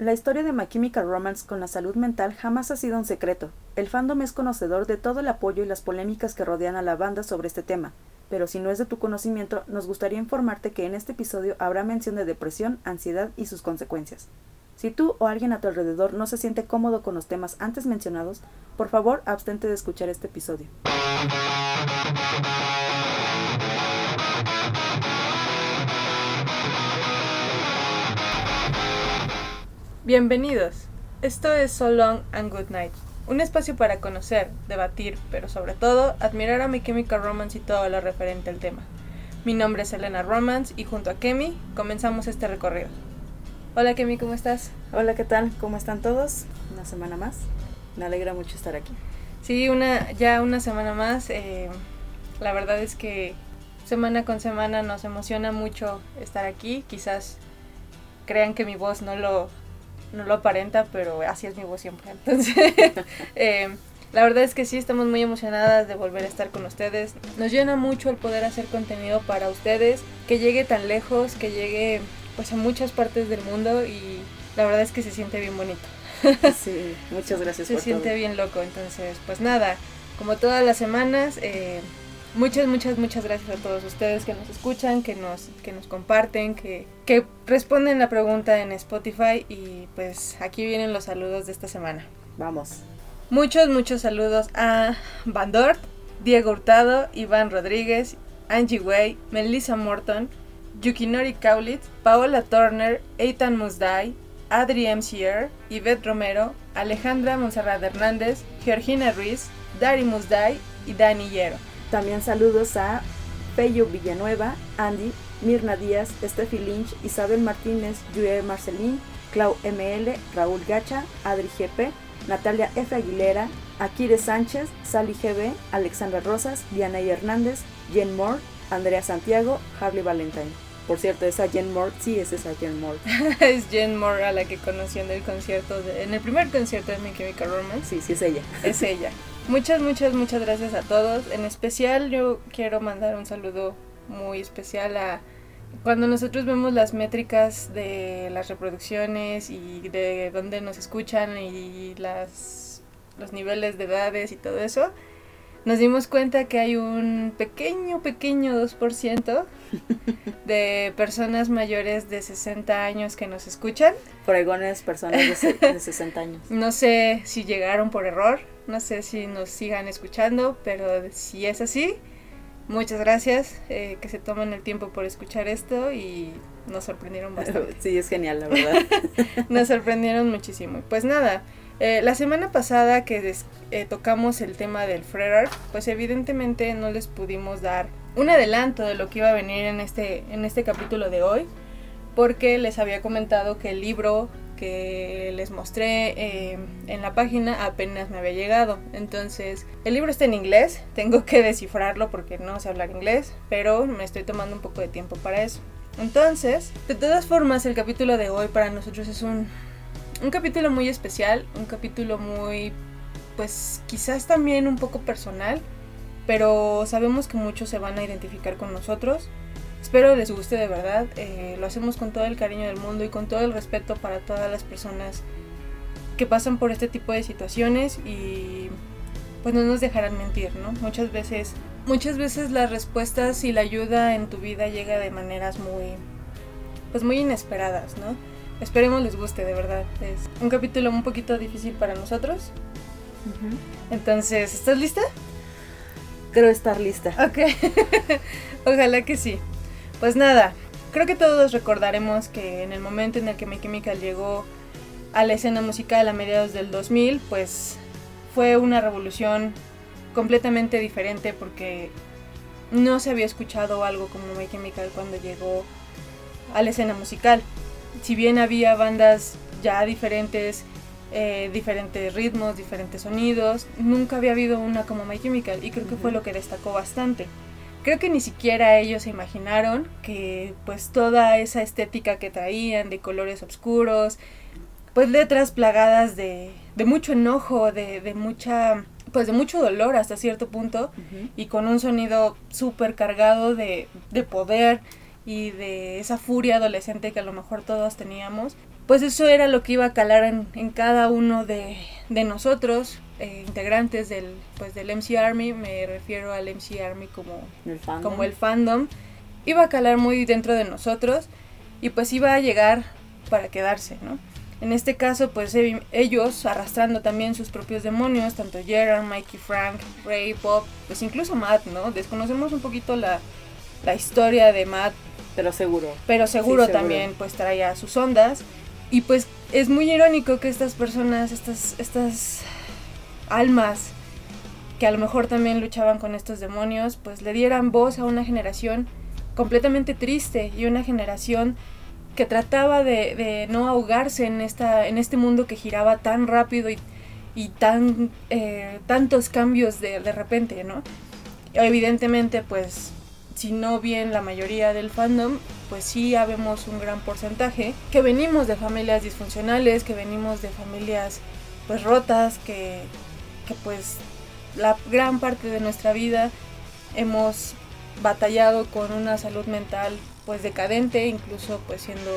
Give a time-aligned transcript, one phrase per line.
[0.00, 3.50] La historia de My Romance con la salud mental jamás ha sido un secreto.
[3.76, 6.96] El fandom es conocedor de todo el apoyo y las polémicas que rodean a la
[6.96, 7.92] banda sobre este tema,
[8.30, 11.84] pero si no es de tu conocimiento, nos gustaría informarte que en este episodio habrá
[11.84, 14.28] mención de depresión, ansiedad y sus consecuencias.
[14.74, 17.84] Si tú o alguien a tu alrededor no se siente cómodo con los temas antes
[17.84, 18.40] mencionados,
[18.78, 20.66] por favor abstente de escuchar este episodio.
[30.02, 30.86] Bienvenidos.
[31.20, 32.90] Esto es So Long and Good Night,
[33.26, 37.86] un espacio para conocer, debatir, pero sobre todo admirar a mi Chemical Romance y todo
[37.90, 38.80] lo referente al tema.
[39.44, 42.88] Mi nombre es Elena Romance y junto a Kemi comenzamos este recorrido.
[43.76, 44.70] Hola Kemi, ¿cómo estás?
[44.94, 45.52] Hola, ¿qué tal?
[45.60, 46.46] ¿Cómo están todos?
[46.72, 47.36] Una semana más.
[47.98, 48.94] Me alegra mucho estar aquí.
[49.42, 51.28] Sí, una, ya una semana más.
[51.28, 51.68] eh,
[52.40, 53.34] la verdad es que
[53.84, 56.86] semana con semana nos emociona mucho estar aquí.
[56.88, 57.36] Quizás
[58.24, 59.50] crean que mi voz no lo,
[60.12, 62.10] no lo aparenta, pero así es mi voz siempre.
[62.10, 62.54] Entonces,
[63.36, 63.68] eh,
[64.12, 67.14] la verdad es que sí, estamos muy emocionadas de volver a estar con ustedes.
[67.38, 72.00] Nos llena mucho el poder hacer contenido para ustedes, que llegue tan lejos, que llegue
[72.36, 74.20] pues a muchas partes del mundo y
[74.56, 75.80] la verdad es que se siente bien bonito.
[76.62, 78.14] Sí, muchas gracias se por siente todo.
[78.14, 78.60] bien loco.
[78.62, 79.76] Entonces, pues nada,
[80.18, 81.80] como todas las semanas, eh,
[82.34, 86.54] muchas, muchas, muchas gracias a todos ustedes que nos escuchan, que nos, que nos comparten,
[86.54, 91.68] que, que responden la pregunta en Spotify y pues aquí vienen los saludos de esta
[91.68, 92.04] semana.
[92.36, 92.80] Vamos.
[93.30, 95.80] Muchos, muchos saludos a Van Dort,
[96.24, 98.16] Diego Hurtado, Iván Rodríguez,
[98.48, 100.28] Angie Way, Melissa Morton,
[100.80, 104.14] Yukinori Kaulitz, Paola Turner, Eitan Musday,
[104.50, 109.46] Adri MCR, Yvette Romero, Alejandra Monserrat Hernández, Georgina Ruiz,
[109.78, 111.69] Dari Musday y Dani Hierro.
[111.90, 113.02] También saludos a
[113.56, 119.00] Peyo Villanueva, Andy, Mirna Díaz, Steffi Lynch, Isabel Martínez, Julie Marcelín,
[119.32, 121.92] Clau ML, Raúl Gacha, Adri GP,
[122.28, 122.94] Natalia F.
[122.94, 123.48] Aguilera,
[123.80, 127.10] Akire Sánchez, Sally GB, Alexandra Rosas, Diana Y.
[127.10, 127.60] Hernández,
[127.92, 128.38] Jen Moore,
[128.70, 130.69] Andrea Santiago, Harley Valentine.
[130.90, 132.98] Por cierto, esa Jen Moore, sí es esa Jen Moore.
[133.40, 136.90] es Jen Moore a la que conocí en el concierto, de- en el primer concierto
[136.90, 137.84] de My Chemical Romance.
[137.88, 138.42] Sí, sí es ella.
[138.64, 139.10] es ella.
[139.46, 141.30] Muchas, muchas, muchas gracias a todos.
[141.30, 143.76] En especial yo quiero mandar un saludo
[144.08, 145.20] muy especial a
[145.84, 152.82] cuando nosotros vemos las métricas de las reproducciones y de dónde nos escuchan y las
[153.16, 154.90] los niveles de edades y todo eso.
[155.64, 159.44] Nos dimos cuenta que hay un pequeño, pequeño 2%
[160.46, 163.94] de personas mayores de 60 años que nos escuchan.
[164.24, 166.50] Fregones personas de, de 60 años.
[166.50, 171.60] No sé si llegaron por error, no sé si nos sigan escuchando, pero si es
[171.60, 171.96] así,
[172.68, 176.32] muchas gracias eh, que se toman el tiempo por escuchar esto y
[176.66, 177.74] nos sorprendieron bastante.
[177.80, 178.82] Sí, es genial, la verdad.
[179.48, 180.82] Nos sorprendieron muchísimo.
[180.88, 181.42] Pues nada,
[181.80, 186.72] eh, la semana pasada que des- eh, tocamos el tema del Frere Art, pues evidentemente
[186.74, 190.44] no les pudimos dar un adelanto de lo que iba a venir en este, en
[190.44, 191.46] este capítulo de hoy,
[192.14, 198.10] porque les había comentado que el libro que les mostré eh, en la página apenas
[198.10, 198.78] me había llegado.
[198.92, 203.86] Entonces, el libro está en inglés, tengo que descifrarlo porque no sé hablar inglés, pero
[203.86, 205.60] me estoy tomando un poco de tiempo para eso.
[205.98, 209.48] Entonces, de todas formas, el capítulo de hoy para nosotros es un,
[210.22, 212.72] un capítulo muy especial, un capítulo muy,
[213.36, 215.60] pues quizás también un poco personal,
[216.26, 219.28] pero sabemos que muchos se van a identificar con nosotros.
[219.80, 223.08] Espero les guste de verdad, eh, lo hacemos con todo el cariño del mundo y
[223.08, 225.22] con todo el respeto para todas las personas
[226.18, 228.68] que pasan por este tipo de situaciones y
[229.42, 230.72] pues no nos dejarán mentir, ¿no?
[230.82, 231.54] Muchas veces,
[231.86, 235.94] muchas veces las respuestas y la ayuda en tu vida llega de maneras muy,
[236.92, 238.14] pues muy inesperadas, ¿no?
[238.60, 239.84] Esperemos les guste, de verdad.
[240.00, 242.52] Es un capítulo un poquito difícil para nosotros.
[243.90, 245.00] Entonces, ¿estás lista?
[246.32, 247.14] Creo estar lista.
[247.24, 247.38] Ok.
[248.66, 249.38] Ojalá que sí.
[249.98, 250.52] Pues nada,
[250.92, 254.44] creo que todos recordaremos que en el momento en el que My Chemical llegó
[255.12, 257.76] a la escena musical a mediados del 2000, pues
[258.34, 259.52] fue una revolución
[260.14, 261.90] completamente diferente porque
[262.70, 265.64] no se había escuchado algo como My Chemical cuando llegó
[266.54, 267.42] a la escena musical.
[268.02, 270.64] Si bien había bandas ya diferentes,
[271.12, 275.96] eh, diferentes ritmos, diferentes sonidos, nunca había habido una como My Chemical y creo que
[275.96, 277.26] fue lo que destacó bastante.
[277.82, 282.98] Creo que ni siquiera ellos se imaginaron que pues toda esa estética que traían de
[282.98, 284.18] colores oscuros,
[284.92, 290.16] pues letras plagadas de, de mucho enojo, de, de mucha pues de mucho dolor hasta
[290.16, 290.92] cierto punto
[291.36, 294.80] y con un sonido súper cargado de, de poder
[295.26, 298.56] y de esa furia adolescente que a lo mejor todos teníamos,
[298.86, 301.76] pues eso era lo que iba a calar en, en cada uno de,
[302.08, 307.42] de nosotros, eh, integrantes del, pues, del MC Army, me refiero al MC Army como
[307.66, 308.02] El fandom.
[308.10, 308.88] como el fandom,
[309.46, 311.28] iba a calar muy dentro de nosotros
[311.80, 312.84] y pues iba a llegar
[313.28, 314.18] para quedarse, ¿no?
[314.60, 319.76] En este caso, pues e- ellos arrastrando también sus propios demonios, tanto Gerard, Mikey Frank,
[320.04, 321.92] Ray, Bob, pues incluso Matt, ¿no?
[321.92, 323.20] Desconocemos un poquito la,
[323.84, 324.92] la historia de Matt,
[325.40, 325.88] Pero seguro.
[326.06, 328.42] pero seguro, también pues traía sus ondas.
[328.90, 332.40] Y pues es muy irónico que estas personas, estas, estas
[333.28, 333.92] almas
[334.78, 338.24] que a lo mejor también luchaban con estos demonios, pues le dieran voz a una
[338.24, 338.88] generación
[339.34, 341.56] completamente triste y una generación
[342.16, 346.68] que trataba de, de no ahogarse en, esta, en este mundo que giraba tan rápido
[346.68, 346.78] y,
[347.34, 350.82] y tan, eh, tantos cambios de, de repente, ¿no?
[351.54, 352.92] Evidentemente, pues,
[353.40, 355.38] si no bien la mayoría del fandom,
[355.70, 361.20] pues sí habemos un gran porcentaje que venimos de familias disfuncionales, que venimos de familias
[361.66, 362.82] pues rotas, que,
[363.48, 363.96] que pues
[364.56, 366.30] la gran parte de nuestra vida
[366.96, 367.54] hemos
[368.02, 369.96] batallado con una salud mental
[370.26, 372.10] pues decadente, incluso pues siendo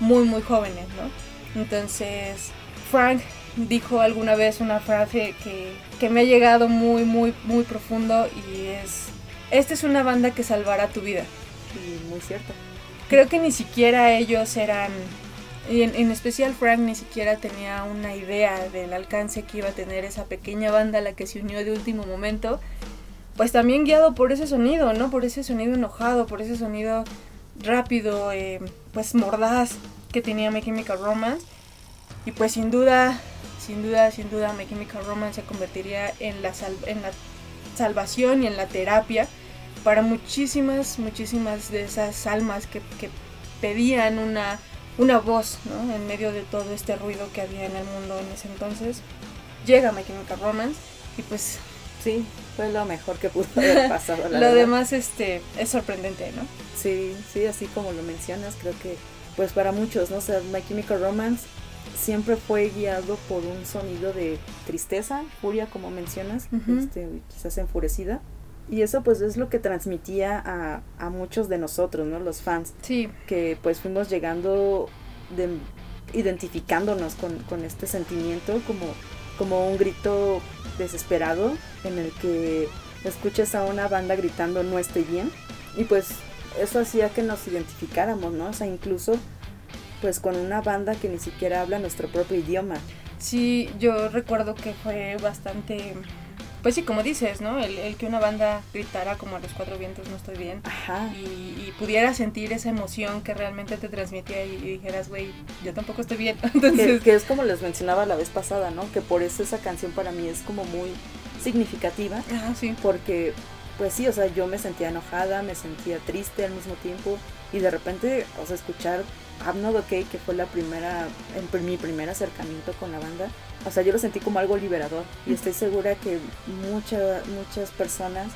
[0.00, 1.62] muy muy jóvenes, ¿no?
[1.62, 2.50] Entonces
[2.90, 3.22] Frank
[3.56, 8.66] dijo alguna vez una frase que, que me ha llegado muy muy muy profundo y
[8.66, 9.11] es,
[9.52, 11.22] esta es una banda que salvará tu vida.
[11.76, 12.52] Y muy cierto.
[13.08, 14.90] Creo que ni siquiera ellos eran,
[15.70, 19.72] y en, en especial Frank ni siquiera tenía una idea del alcance que iba a
[19.72, 22.60] tener esa pequeña banda a la que se unió de último momento,
[23.36, 25.10] pues también guiado por ese sonido, ¿no?
[25.10, 27.04] Por ese sonido enojado, por ese sonido
[27.60, 28.60] rápido, eh,
[28.92, 29.72] pues mordaz
[30.12, 31.46] que tenía My Chemical Romance.
[32.24, 33.20] Y pues sin duda,
[33.58, 37.10] sin duda, sin duda, My Chemical Romance se convertiría en la, sal- en la
[37.76, 39.26] salvación y en la terapia
[39.84, 43.10] para muchísimas, muchísimas de esas almas que, que
[43.60, 44.58] pedían una,
[44.98, 45.94] una voz, ¿no?
[45.94, 49.00] En medio de todo este ruido que había en el mundo en ese entonces.
[49.66, 50.78] Llega My Chemical Romance
[51.18, 51.58] y pues
[52.02, 52.24] Sí,
[52.56, 54.22] fue lo mejor que pudo haber pasado.
[54.24, 54.54] La lo verdad.
[54.56, 56.42] demás este, es sorprendente, ¿no?
[56.76, 58.96] Sí, sí, así como lo mencionas, creo que
[59.36, 60.16] pues para muchos, ¿no?
[60.16, 61.44] O sea, My Chemical Romance
[61.96, 64.36] siempre fue guiado por un sonido de
[64.66, 66.80] tristeza, furia, como mencionas, Ujú.
[66.80, 68.20] este, quizás enfurecida.
[68.72, 72.18] Y eso pues es lo que transmitía a, a muchos de nosotros, ¿no?
[72.18, 74.88] Los fans, Sí, que pues fuimos llegando,
[75.36, 75.58] de,
[76.14, 78.86] identificándonos con, con este sentimiento como,
[79.36, 80.40] como un grito
[80.78, 81.52] desesperado
[81.84, 82.66] en el que
[83.04, 85.30] escuchas a una banda gritando no estoy bien
[85.76, 86.08] y pues
[86.58, 88.46] eso hacía que nos identificáramos, ¿no?
[88.46, 89.18] O sea, incluso
[90.00, 92.76] pues con una banda que ni siquiera habla nuestro propio idioma.
[93.18, 95.94] sí, yo recuerdo que fue bastante,
[96.62, 97.58] pues sí, como dices, ¿no?
[97.58, 100.60] El, el que una banda gritara como a los cuatro vientos no estoy bien.
[100.64, 101.12] Ajá.
[101.14, 105.32] Y, y pudiera sentir esa emoción que realmente te transmitía y, y dijeras, güey,
[105.64, 106.36] yo tampoco estoy bien.
[106.52, 108.90] Que, Entonces, que es como les mencionaba la vez pasada, ¿no?
[108.92, 110.90] Que por eso esa canción para mí es como muy
[111.42, 112.74] significativa ah, sí.
[112.82, 113.32] porque
[113.78, 117.18] pues sí, o sea, yo me sentía enojada, me sentía triste al mismo tiempo
[117.52, 119.02] y de repente, o sea, escuchar
[119.46, 123.28] I'm Not Okay, que fue la primera, en mi primer acercamiento con la banda,
[123.66, 126.18] o sea, yo lo sentí como algo liberador y estoy segura que
[126.70, 128.28] muchas muchas personas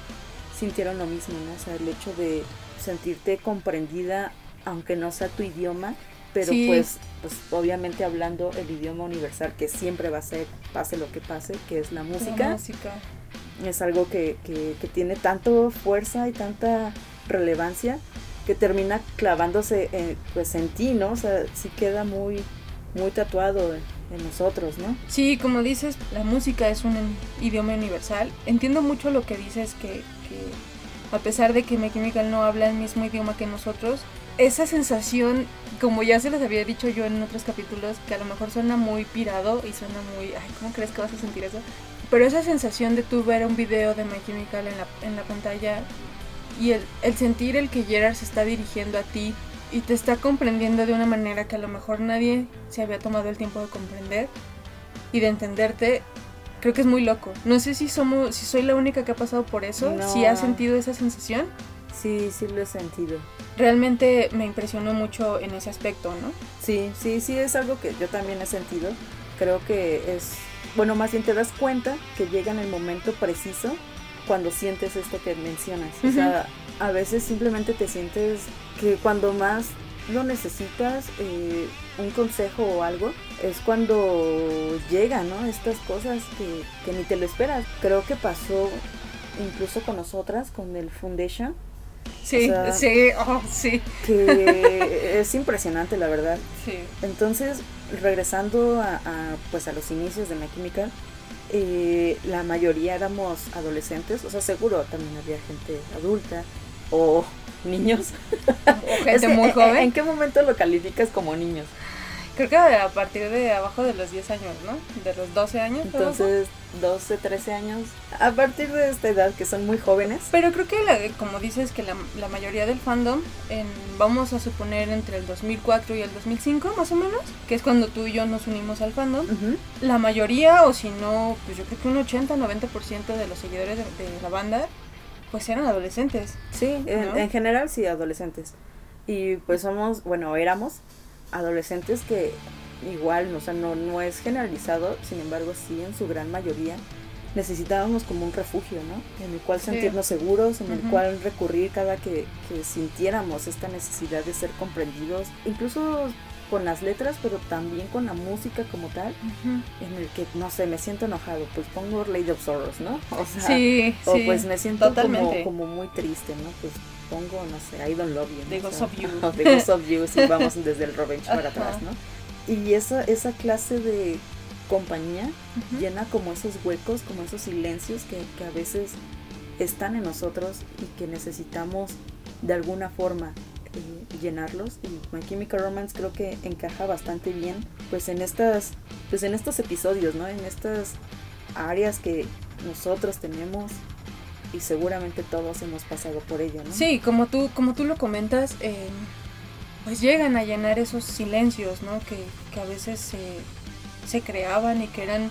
[0.58, 1.52] sintieron lo mismo, ¿no?
[1.54, 2.42] O sea, el hecho de
[2.82, 4.32] sentirte comprendida,
[4.64, 5.94] aunque no sea tu idioma,
[6.34, 6.66] pero Sí.
[6.66, 11.20] pues, pues obviamente hablando el idioma universal que siempre va a ser, pase lo que
[11.20, 12.94] pase, que es la La música música.
[13.64, 16.92] es algo que, que, que tiene tanto fuerza y tanta
[17.28, 17.98] relevancia
[18.46, 21.12] que termina clavándose eh, pues en ti, ¿no?
[21.12, 22.42] O sea, sí queda muy,
[22.94, 23.80] muy tatuado en,
[24.16, 24.96] en nosotros, ¿no?
[25.08, 28.30] Sí, como dices, la música es un en- idioma universal.
[28.46, 29.88] Entiendo mucho lo que dices, que,
[30.28, 30.38] que
[31.12, 34.00] a pesar de que My Chemical no habla el mismo idioma que nosotros,
[34.38, 35.46] esa sensación,
[35.80, 38.76] como ya se les había dicho yo en otros capítulos, que a lo mejor suena
[38.76, 41.58] muy pirado y suena muy, ay, ¿cómo crees que vas a sentir eso?
[42.10, 45.22] Pero esa sensación de tú ver un video de My Chemical en la, en la
[45.22, 45.80] pantalla
[46.60, 49.34] y el, el sentir el que Gerard se está dirigiendo a ti
[49.72, 53.28] y te está comprendiendo de una manera que a lo mejor nadie se había tomado
[53.28, 54.28] el tiempo de comprender
[55.12, 56.02] y de entenderte,
[56.60, 57.32] creo que es muy loco.
[57.44, 60.12] No sé si somos, si soy la única que ha pasado por eso, No.
[60.12, 61.46] si has sentido esa sensación.
[62.00, 63.18] Sí, sí lo he sentido.
[63.56, 66.30] Realmente me impresionó mucho en ese aspecto, ¿no?
[66.62, 68.90] Sí, sí, sí es algo que yo también he sentido.
[69.38, 70.32] Creo que es,
[70.76, 73.74] bueno, más bien te das cuenta que llega en el momento preciso
[74.26, 75.92] cuando sientes esto que mencionas.
[76.04, 76.46] O sea,
[76.78, 78.40] a veces simplemente te sientes
[78.80, 79.66] que cuando más
[80.12, 81.66] lo necesitas, eh,
[81.98, 85.46] un consejo o algo, es cuando llegan, ¿no?
[85.46, 87.64] Estas cosas que, que ni te lo esperas.
[87.80, 88.70] Creo que pasó
[89.44, 91.54] incluso con nosotras, con el Foundation,
[92.22, 93.80] Sí, sí, oh, sí.
[94.04, 96.38] Que es impresionante, la verdad.
[96.64, 96.78] Sí.
[97.02, 97.58] Entonces,
[98.02, 99.00] regresando a,
[99.50, 100.90] pues a los inicios de My Chemical,
[101.52, 106.44] eh, la mayoría éramos adolescentes, o sea, seguro también había gente adulta
[106.90, 107.24] o
[107.64, 108.08] niños.
[108.66, 109.76] O gente muy joven.
[109.76, 111.66] ¿En qué momento lo calificas como niños?
[112.36, 114.72] Creo que a partir de abajo de los 10 años, ¿no?
[115.02, 115.86] De los 12 años.
[115.86, 116.48] Entonces,
[116.82, 117.88] 12, 13 años.
[118.20, 120.20] A partir de esta edad, que son muy jóvenes.
[120.30, 120.76] Pero creo que,
[121.18, 121.94] como dices, que la,
[122.28, 123.66] mayoría del fandom, en,
[123.96, 127.88] vamos a suponer entre el 2004 y el 2005, más o menos, que es cuando
[127.88, 129.26] tú y yo nos unimos al fandom,
[129.80, 134.20] la mayoría, o si no, pues yo creo que un 80-90% de los seguidores de,
[134.22, 134.68] la banda,
[135.30, 136.34] pues eran adolescentes.
[136.50, 138.52] Sí, en general sí, adolescentes.
[139.06, 140.80] Y pues somos, bueno, éramos
[141.32, 142.32] adolescentes que
[142.92, 146.76] igual, o sea, no, no es generalizado, sin embargo, sí, en su gran mayoría
[147.34, 149.24] necesitábamos como un refugio, ¿no?
[149.24, 154.24] En el cual sentirnos seguros, en el cual recurrir cada que, que, sintiéramos esta necesidad
[154.24, 156.08] de ser comprendidos, incluso
[156.50, 159.14] con las letras, pero también con la música como tal,
[159.80, 163.00] en el que, no sé, me siento enojado, pues pongo Lady of Sorrows, ¿no?
[163.10, 166.50] O sea, sí, o pues me siento como, como, muy triste, ¿no?
[166.60, 166.72] Pues
[167.10, 168.44] pongo, no sé, I Don't Love You.
[168.48, 169.08] The Ghost of You.
[169.36, 171.90] The Ghost of You, si vamos desde el Revenge para atrás, ¿no?
[172.52, 174.18] Y esa, esa clase de
[174.68, 175.30] compañía
[175.80, 178.92] llena como esos huecos, como esos silencios que, que, a veces
[179.58, 181.92] están en nosotros y que necesitamos
[182.42, 183.32] de alguna forma
[183.76, 187.56] eh, llenarlos y My Chemical Romance creo que encaja bastante bien
[187.90, 188.72] pues en estas
[189.10, 190.92] pues en estos episodios no en estas
[191.54, 192.26] áreas que
[192.66, 193.72] nosotros tenemos
[194.56, 196.72] y seguramente todos hemos pasado por ello, ¿no?
[196.72, 198.88] Sí, como tú, como tú lo comentas, eh,
[199.84, 202.00] pues llegan a llenar esos silencios, ¿no?
[202.08, 202.18] Que,
[202.52, 203.18] que a veces se,
[204.08, 205.30] se creaban y que eran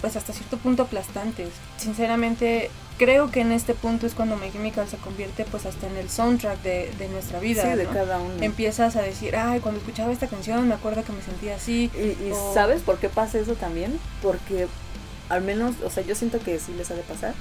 [0.00, 1.50] pues hasta cierto punto aplastantes.
[1.76, 5.96] Sinceramente, creo que en este punto es cuando My Chemical se convierte pues hasta en
[5.96, 7.62] el soundtrack de, de nuestra vida.
[7.62, 8.34] Sí, de cada uno.
[8.40, 11.90] Empiezas a decir, ay, cuando escuchaba esta canción me acuerdo que me sentía así.
[11.94, 13.98] Y, ¿sabes por qué pasa eso también?
[14.22, 14.68] Porque
[15.28, 17.34] al menos, o sea, yo siento que sí les ha de pasar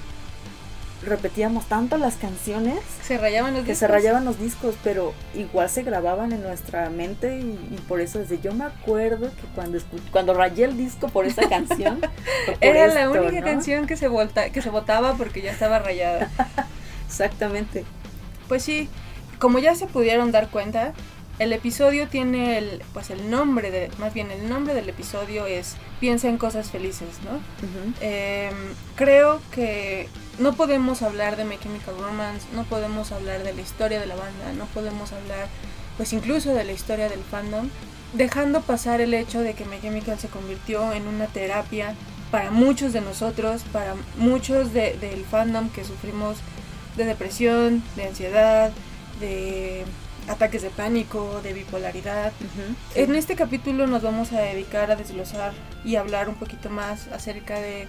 [1.03, 5.84] repetíamos tanto las canciones se rayaban los que se rayaban los discos pero igual se
[5.84, 9.79] grababan en nuestra mente y, por eso desde yo me acuerdo que cuando
[10.12, 12.01] cuando rayé el disco por esa canción
[12.62, 16.29] era la única canción que se volta que se votaba porque ya estaba rayada.
[17.08, 17.86] Exactamente.
[18.48, 18.89] Pues sí
[19.39, 20.94] como ya se pudieron dar cuenta
[21.39, 25.77] el episodio tiene el, pues el nombre de, más bien el nombre del episodio es
[26.01, 27.39] Piensa en cosas felices, ¿no?
[28.01, 28.53] Em,
[28.96, 30.08] creo que
[30.39, 34.15] no podemos hablar de My Chemical Romance, no podemos hablar de la historia de la
[34.15, 35.48] banda, no podemos hablar,
[35.98, 37.69] pues incluso de la historia del fandom,
[38.13, 41.93] dejando pasar el hecho de que My Chemical se convirtió en una terapia
[42.31, 46.38] para muchos de nosotros, para muchos del fandom que sufrimos
[46.96, 48.72] de depresión, de ansiedad,
[49.19, 49.84] de
[50.27, 52.31] ataques de pánico, de bipolaridad.
[52.96, 55.53] En este capítulo nos vamos a dedicar a desglosar
[55.84, 57.88] y hablar un poquito más acerca de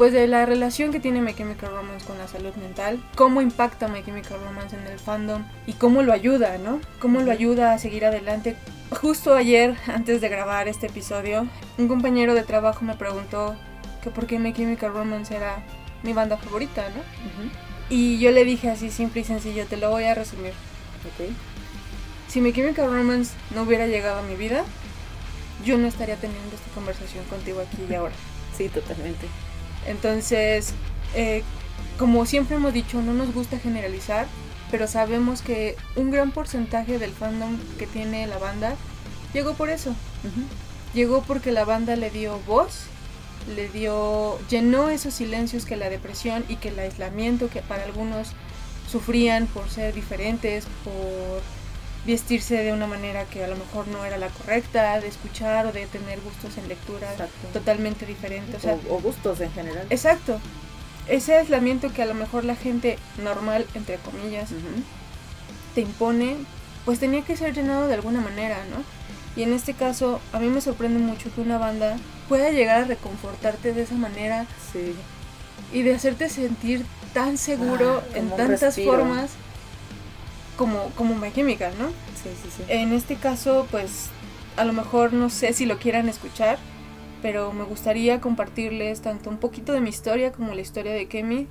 [0.00, 3.86] pues de la relación que tiene My Chemical Romance con la salud mental, cómo impacta
[3.86, 6.80] My Chemical Romance en el fandom y cómo lo ayuda, ¿no?
[7.00, 8.56] Cómo lo ayuda a seguir adelante.
[8.90, 13.56] Justo ayer, antes de grabar este episodio, un compañero de trabajo me preguntó
[14.02, 15.62] que por qué My Chemical Romance era
[16.02, 17.02] mi banda favorita, ¿no?
[17.90, 20.54] Y yo le dije así simple y sencillo, te lo voy a resumir.
[21.12, 21.36] Okay
[22.26, 24.64] si My Chemical Romance no hubiera llegado a mi vida,
[25.62, 28.14] yo no estaría teniendo esta conversación contigo aquí y ahora.
[28.56, 29.26] Sí, totalmente.
[29.86, 30.72] Entonces,
[31.14, 31.42] eh,
[31.98, 34.26] como siempre hemos dicho, no nos gusta generalizar,
[34.70, 38.74] pero sabemos que un gran porcentaje del fandom que tiene la banda
[39.32, 39.94] llegó por eso.
[40.94, 42.84] Llegó porque la banda le dio voz,
[43.54, 48.28] le dio, llenó esos silencios que la depresión y que el aislamiento que para algunos
[48.90, 51.42] sufrían por ser diferentes, por
[52.10, 55.72] vestirse de una manera que a lo mejor no era la correcta, de escuchar o
[55.72, 57.08] de tener gustos en lectura
[57.52, 58.64] totalmente diferentes.
[58.88, 59.86] O, gustos en general.
[59.90, 60.40] Exacto.
[61.08, 64.50] Ese aislamiento que a lo mejor la gente normal, entre comillas,
[65.74, 66.36] te impone,
[66.84, 68.82] pues tenía que ser llenado de alguna manera, ¿no?
[69.40, 71.96] Y en este caso, a mí me sorprende mucho que una banda
[72.28, 74.94] pueda llegar a reconfortarte de esa manera sí.
[75.72, 79.30] y de hacerte sentir tan seguro ah, en tantas formas
[80.60, 81.88] como, como My Chemical, ¿no?
[82.22, 82.62] Sí, sí, sí.
[82.68, 84.10] En este caso, pues
[84.58, 86.58] a lo mejor no sé si lo quieran escuchar,
[87.22, 91.46] pero me gustaría compartirles tanto un poquito de mi historia como la historia de Kemi,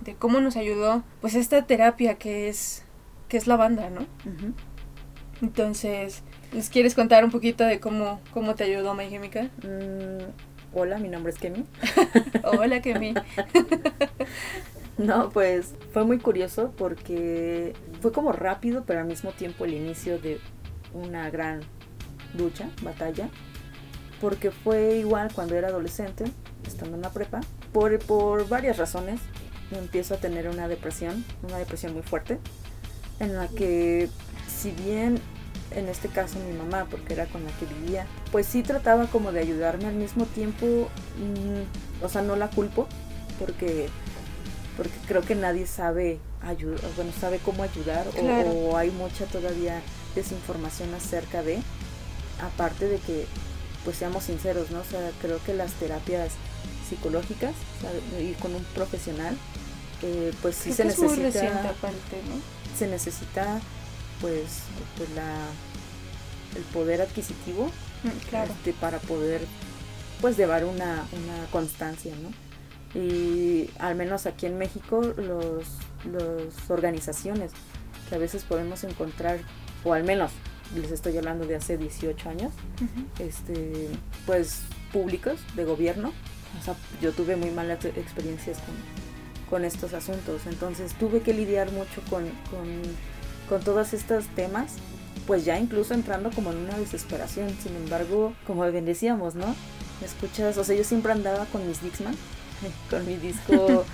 [0.00, 2.82] de cómo nos ayudó, pues esta terapia que es,
[3.28, 4.04] que es la banda, ¿no?
[5.42, 9.52] Entonces, ¿les quieres contar un poquito de cómo, cómo te ayudó My Chemical?
[9.62, 11.66] Mm, hola, mi nombre es Kemi.
[12.42, 13.14] hola, Kemi.
[15.00, 20.18] No, pues fue muy curioso porque fue como rápido, pero al mismo tiempo el inicio
[20.18, 20.38] de
[20.92, 21.60] una gran
[22.36, 23.30] lucha, batalla,
[24.20, 26.24] porque fue igual cuando era adolescente,
[26.66, 27.40] estando en la prepa,
[27.72, 29.20] por, por varias razones.
[29.72, 32.38] Empiezo a tener una depresión, una depresión muy fuerte,
[33.20, 34.08] en la que
[34.48, 35.18] si bien
[35.70, 39.32] en este caso mi mamá, porque era con la que vivía, pues sí trataba como
[39.32, 42.86] de ayudarme al mismo tiempo, mm, o sea, no la culpo,
[43.38, 43.88] porque,
[44.80, 48.06] porque creo que nadie sabe ayudar, bueno, sabe cómo ayudar,
[48.46, 49.82] o, hay mucha todavía
[50.14, 51.58] desinformación acerca de,
[52.40, 53.26] aparte de que,
[53.84, 54.80] pues seamos sinceros, ¿no?
[54.80, 56.32] O sea, creo que las terapias
[56.88, 57.52] psicológicas,
[58.18, 59.36] ir con un profesional,
[60.02, 61.74] eh, pues sí se necesita.
[62.78, 63.60] Se necesita
[64.22, 64.44] pues,
[64.96, 65.46] pues la,
[66.56, 67.66] el poder adquisitivo
[68.02, 69.42] mm, este, para poder
[70.22, 72.30] pues llevar una, una constancia, ¿no?
[72.94, 75.64] Y al menos aquí en México los,
[76.10, 77.52] los organizaciones
[78.08, 79.38] que a veces podemos encontrar,
[79.84, 80.32] o al menos
[80.74, 82.52] les estoy hablando de hace 18 años,
[83.18, 83.88] este,
[84.26, 86.12] pues públicos, de gobierno.
[86.60, 88.74] O sea, yo tuve muy malas experiencias con,
[89.48, 92.82] con estos asuntos, entonces tuve que lidiar mucho con, con
[93.50, 94.74] con todos estos temas,
[95.26, 97.50] pues ya incluso entrando como en una desesperación.
[97.60, 99.54] Sin embargo, como bien decíamos, ¿no?
[100.02, 102.14] escuchas, o sea, yo siempre andaba con mis Dixman,
[102.88, 103.84] con mi disco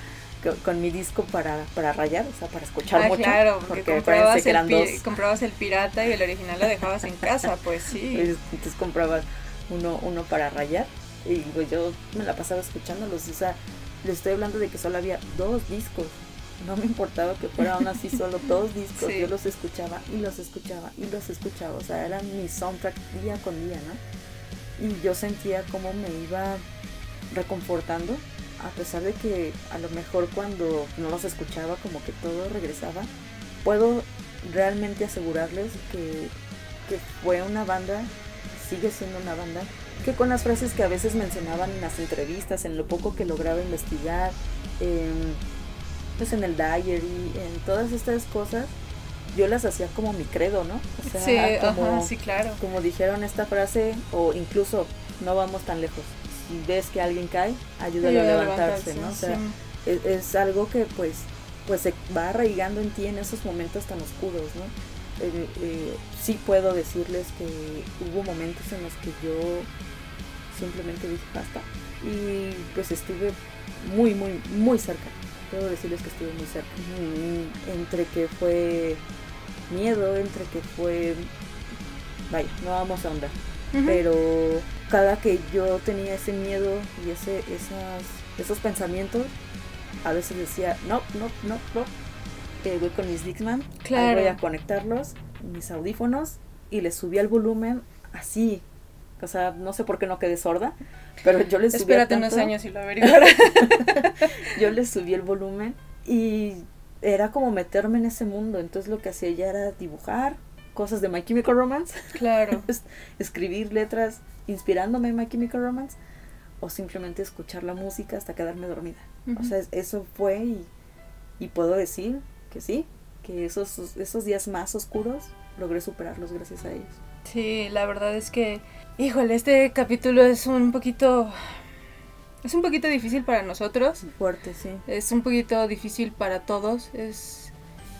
[0.65, 3.23] con, mi disco para, para rayar, o sea, para escuchar ah, mucho.
[3.23, 7.83] Claro, porque, comprabas, el comprabas el pirata y el original lo dejabas en casa, pues
[7.83, 8.13] sí.
[8.17, 9.25] Pues, entonces comprabas
[9.71, 10.87] uno, uno para rayar
[11.25, 13.57] y pues yo me la pasaba escuchándolos, o sea,
[14.05, 16.07] les estoy hablando de que solo había dos discos
[16.65, 20.39] no me importaba que fuera aún así solo dos discos, yo los escuchaba y los
[20.39, 24.87] escuchaba y los escuchaba, o sea, eran mi soundtrack día con día, ¿no?
[24.87, 26.57] Y yo sentía como me iba
[27.35, 28.17] reconfortando,
[28.67, 33.03] a pesar de que a lo mejor cuando no los escuchaba como que todo regresaba,
[33.65, 34.03] puedo
[34.53, 36.29] realmente asegurarles que,
[36.89, 38.03] que fue una banda,
[38.69, 39.63] sigue siendo una banda,
[40.05, 43.25] que con las frases que a veces mencionaban en las entrevistas, en lo poco que
[43.25, 44.31] lograba investigar,
[46.19, 48.67] pues en el diary, en todas estas cosas,
[49.37, 50.75] yo las hacía como mi credo, ¿no?
[50.75, 52.53] O sea, como, sí, claro.
[52.61, 54.87] Como dijeron esta frase, o incluso
[55.25, 56.05] no vamos tan lejos.
[56.49, 59.09] Si ves que alguien cae, ayúdale a levantarse, ¿no?
[59.09, 59.39] O sea,
[59.87, 61.15] es, algo que pues,
[61.67, 64.65] pues se va arraigando en ti en esos momentos tan oscuros, ¿no?
[65.25, 67.47] Eh, eh, sí puedo decirles que
[68.05, 69.35] hubo momentos en los que yo
[70.59, 71.61] simplemente dije basta
[72.03, 73.33] y pues estuve
[73.95, 75.09] muy muy muy cerca
[75.51, 76.69] puedo decirles que estuve muy cerca.
[77.73, 78.97] Entre que fue
[79.71, 81.15] miedo, entre que fue...
[82.31, 83.31] Vaya, no vamos a andar.
[83.85, 84.13] Pero
[84.91, 86.73] cada que yo tenía ese miedo
[87.05, 88.03] y ese, esas,
[88.39, 89.27] esos pensamientos,
[90.05, 91.85] a veces decía, no, no, no, no.
[92.65, 94.21] Eh, voy con mis Dixman, claro.
[94.21, 95.15] voy a conectarlos,
[95.53, 96.39] mis audífonos,
[96.71, 98.61] y les subí el volumen así,
[99.23, 100.75] o sea, no sé por qué no quedé sorda,
[101.25, 102.81] pero yo les subí Espérate unos años y lo
[104.61, 106.55] yo les subí el volumen y
[107.03, 108.59] era como meterme en ese mundo.
[108.59, 110.37] Entonces lo que hacía ya era dibujar
[110.75, 111.95] cosas de My Chemical Romance.
[112.13, 112.63] Claro.
[113.19, 115.97] escribir letras inspirándome en My Chemical Romance.
[116.61, 118.97] O simplemente escuchar la música hasta quedarme dormida.
[119.39, 120.67] O sea, eso fue y,
[121.39, 122.87] y puedo decir que sí,
[123.23, 125.25] que esos, esos días más oscuros
[125.59, 126.89] logré superarlos gracias a ellos.
[127.25, 128.63] Sí, la verdad es que
[128.99, 131.31] Híjole, este capítulo es un poquito...
[132.43, 134.07] Es un poquito difícil para nosotros.
[134.17, 134.71] Fuerte, sí.
[134.87, 136.89] Es un poquito difícil para todos.
[136.95, 137.53] Es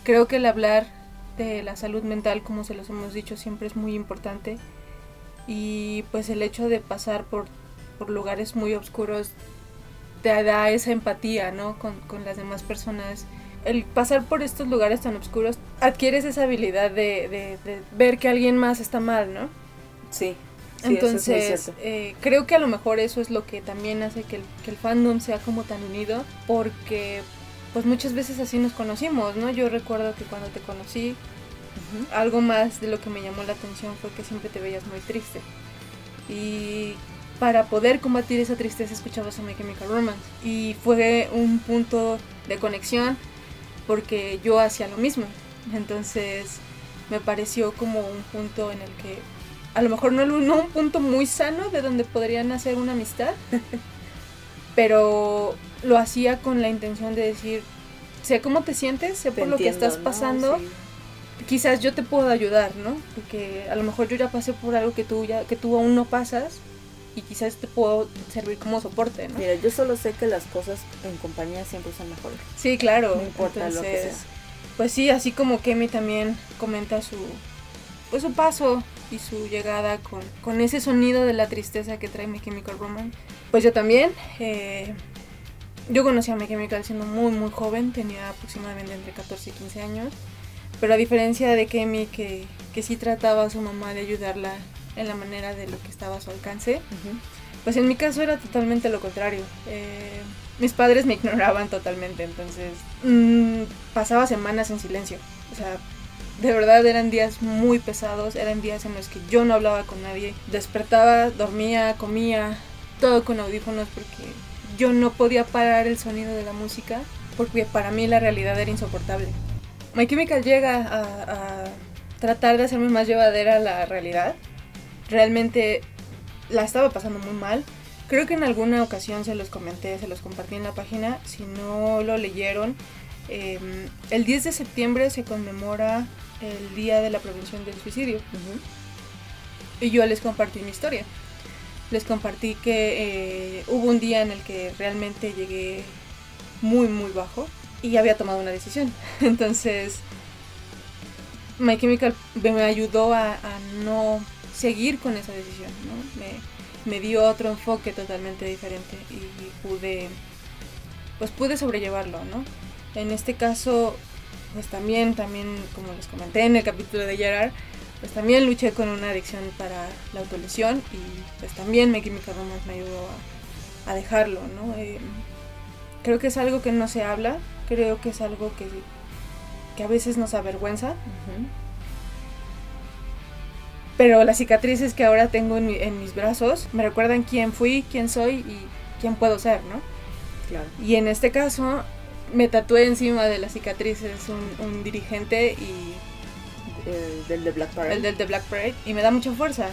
[0.05, 0.87] creo que el hablar
[1.37, 4.57] de la salud mental, como se los hemos dicho, siempre es muy importante.
[5.47, 7.47] Y pues el hecho de pasar por,
[7.99, 9.31] por lugares muy oscuros
[10.23, 11.79] te da esa empatía, ¿no?
[11.79, 13.27] Con, con, las demás personas.
[13.65, 18.29] El pasar por estos lugares tan oscuros adquieres esa habilidad de, de, de ver que
[18.29, 19.49] alguien más está mal, ¿no?
[20.11, 20.37] Sí.
[20.83, 24.77] Entonces, eh, creo que a lo mejor eso es lo que también hace que el,
[24.77, 27.23] fandom sea como tan unido, porque
[27.73, 29.51] pues muchas veces así nos conocimos, ¿no?
[29.51, 31.17] Yo recuerdo que cuando te conocí,
[32.13, 35.01] algo más de lo que me llamó la atención fue que siempre te veías muy
[35.01, 35.41] triste.
[36.29, 36.95] Y
[37.39, 40.21] para poder combatir esa tristeza escuchabas a My Chemical Romance.
[40.45, 43.17] Y fue un punto de conexión
[43.87, 45.25] porque yo hacía lo mismo.
[45.73, 46.59] Entonces
[47.11, 49.19] me pareció como un punto en el que
[49.75, 53.35] a lo mejor no, no un punto muy sano de donde podrían hacer una amistad,
[54.75, 57.63] pero lo hacía con la intención de decir,
[58.23, 60.59] sé cómo te sientes, sé por lo que estás pasando,
[61.49, 62.97] quizás yo te puedo ayudar, ¿no?
[63.15, 65.95] Porque a lo mejor yo ya pasé por algo que tú, ya, que tú aún
[65.95, 66.55] no pasas
[67.15, 69.39] y quizás te puedo servir como soporte, ¿no?
[69.39, 72.39] Mira, yo solo sé que las cosas en compañía siempre son mejores.
[72.57, 73.17] Sí, claro.
[73.17, 74.13] No importa lo que sea.
[74.77, 77.17] Pues sí, así como Kemi también comenta su
[78.11, 82.27] pues su paso y su llegada con, con ese sonido de la tristeza que trae
[82.27, 83.17] My Chemical Romance.
[83.51, 84.13] Pues yo también.
[84.39, 84.95] Eh,
[85.89, 89.83] yo conocí a My Chemical siendo muy muy joven, tenía aproximadamente entre 14 y 15
[89.83, 90.13] años.
[90.81, 94.53] Pero a diferencia de Kemi, que, que sí trataba a su mamá de ayudarla
[94.97, 96.81] en la manera de lo que estaba a su alcance,
[97.65, 99.41] pues en mi caso era totalmente lo contrario.
[99.69, 100.21] Eh,
[100.59, 102.73] mis padres me ignoraban totalmente, entonces
[103.05, 103.63] mm,
[103.95, 105.19] pasaba semanas en silencio.
[105.53, 105.77] O sea,
[106.41, 110.03] de verdad eran días muy pesados, eran días en los que yo no hablaba con
[110.03, 110.35] nadie.
[110.51, 112.59] Despertaba, dormía, comía,
[113.01, 114.31] todo con audífonos porque
[114.79, 117.01] yo no podía parar el sonido de la música
[117.37, 119.29] porque para mí la realidad era insoportable.
[119.97, 121.65] My Chemical llega a, a
[122.21, 124.35] tratar de hacerme más llevadera la realidad.
[125.09, 125.81] Realmente
[126.51, 127.65] la estaba pasando muy mal.
[128.07, 131.19] Creo que en alguna ocasión se los comenté, se los compartí en la página.
[131.25, 132.77] Si no lo leyeron,
[133.31, 133.59] eh,
[134.11, 136.07] el 10 de septiembre se conmemora
[136.43, 138.21] el Día de la Prevención del Suicidio.
[139.81, 141.07] Y yo les compartí mi historia.
[141.91, 145.85] Les compartí que eh, hubo un día en el que realmente llegué
[146.61, 147.49] muy, muy bajo
[147.83, 148.93] y había tomado una decisión.
[149.21, 150.01] Entonces,
[151.59, 153.37] My Chemical me ayudó a,
[153.85, 154.21] no
[154.55, 156.21] seguir con esa decisión, ¿no?
[156.21, 156.31] Me,
[156.91, 160.09] me dio otro enfoque totalmente diferente y pude,
[161.19, 162.45] pues pude sobrellevarlo, ¿no?
[162.95, 163.97] En este caso,
[164.55, 167.51] pues también, también, como les comenté en el capítulo de Gerard,
[168.01, 172.67] pues también luché con una adicción para la autolesión y pues también Me Chemical Romance
[172.67, 173.09] me ayudó
[173.87, 174.75] a, a dejarlo, ¿no?
[174.77, 174.99] Eh,
[176.03, 178.67] creo que es algo que no se habla, creo que es algo que,
[179.77, 180.95] que a veces nos avergüenza.
[183.97, 187.85] Pero las cicatrices que ahora tengo en, mi, en, mis brazos me recuerdan quién fui,
[187.91, 188.67] quién soy y
[189.01, 189.81] quién puedo ser, ¿no?
[190.49, 190.67] Claro.
[190.83, 191.83] Y en este caso
[192.35, 195.95] me tatué encima de las cicatrices un, un dirigente y...
[196.87, 197.95] El del de Black Parade.
[197.95, 198.75] El del de Black Parade.
[198.85, 199.69] Y me da mucha fuerza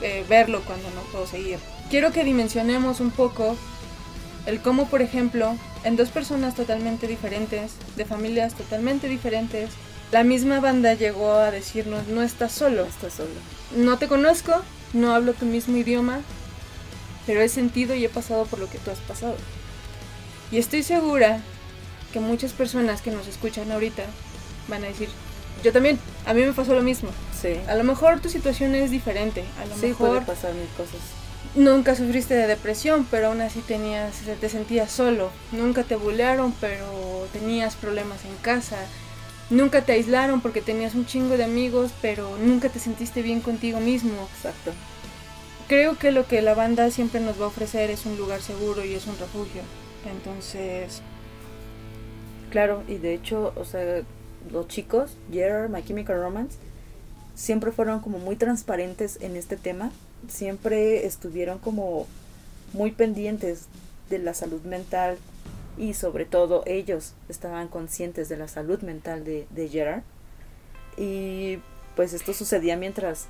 [0.00, 1.58] eh, verlo cuando no puedo seguir.
[1.90, 3.56] Quiero que dimensionemos un poco
[4.46, 5.56] el cómo, por ejemplo,
[5.88, 9.70] en dos personas totalmente diferentes, de familias totalmente diferentes,
[10.12, 12.82] la misma banda llegó a decirnos, no estás solo.
[12.82, 13.30] No estás solo.
[13.74, 14.52] No te conozco,
[14.92, 16.20] no hablo tu mismo idioma,
[17.26, 19.34] pero he sentido y he pasado por lo que tú has pasado.
[20.52, 21.40] Y estoy segura
[22.12, 24.04] que muchas personas que nos escuchan ahorita
[24.68, 25.08] van a decir,
[25.64, 27.08] yo también, a mí me pasó lo mismo.
[27.40, 27.58] Sí.
[27.66, 31.00] A lo mejor tu situación es diferente, a lo sí, mejor puede pasar mil cosas.
[31.54, 35.30] Nunca sufriste de depresión, pero aún así tenías, te sentías solo.
[35.52, 38.78] Nunca te bulearon, pero tenías problemas en casa.
[39.50, 43.80] Nunca te aislaron porque tenías un chingo de amigos, pero nunca te sentiste bien contigo
[43.80, 44.28] mismo.
[44.36, 44.72] Exacto.
[45.68, 48.84] Creo que lo que la banda siempre nos va a ofrecer es un lugar seguro
[48.84, 49.62] y es un refugio.
[50.10, 51.02] Entonces,
[52.50, 54.02] Claro, y de hecho, o sea,
[54.50, 56.56] los chicos, Gerard, My Chemical Romance,
[57.34, 59.90] siempre fueron como muy transparentes en este tema,
[60.26, 62.06] siempre estuvieron como
[62.72, 63.66] muy pendientes
[64.10, 65.18] de la salud mental
[65.76, 70.02] y sobre todo ellos estaban conscientes de la salud mental de, de Gerard
[70.96, 71.58] y
[71.94, 73.26] pues esto sucedía mientras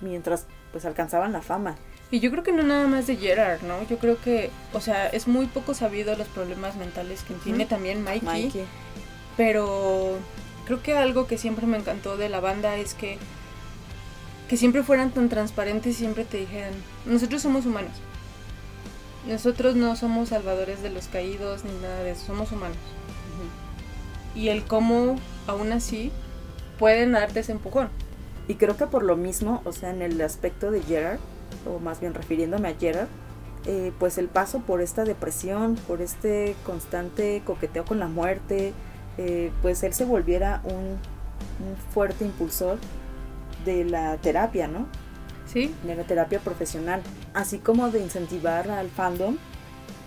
[0.00, 1.76] mientras pues alcanzaban la fama
[2.12, 3.86] y yo creo que no nada más de Gerard, ¿no?
[3.88, 8.02] Yo creo que, o sea, es muy poco sabido los problemas mentales que tiene también
[8.02, 8.64] Mikey, Mikey.
[9.36, 10.16] Pero
[10.64, 13.18] creo que algo que siempre me encantó de la banda es que
[14.50, 16.72] que siempre fueran tan transparentes y siempre te dijeran,
[17.06, 17.92] nosotros somos humanos.
[19.28, 22.76] Nosotros no somos salvadores de los caídos ni nada de eso, somos humanos.
[24.34, 25.14] Y el cómo
[25.46, 26.10] aún así
[26.80, 27.90] pueden darte ese empujón.
[28.48, 31.20] y creo que por lo mismo o sea en el aspecto de Gerard
[31.64, 33.06] o más bien refiriéndome a Gerard,
[33.66, 38.72] eh, pues el paso por esta depresión, por este constante coqueteo con la muerte,
[39.16, 40.98] eh, pues él se volviera un,
[41.64, 42.78] un, fuerte impulsor
[43.64, 44.86] de la terapia, ¿no?
[45.46, 45.74] Sí.
[45.84, 47.02] De la terapia profesional,
[47.34, 49.36] así como de incentivar al fandom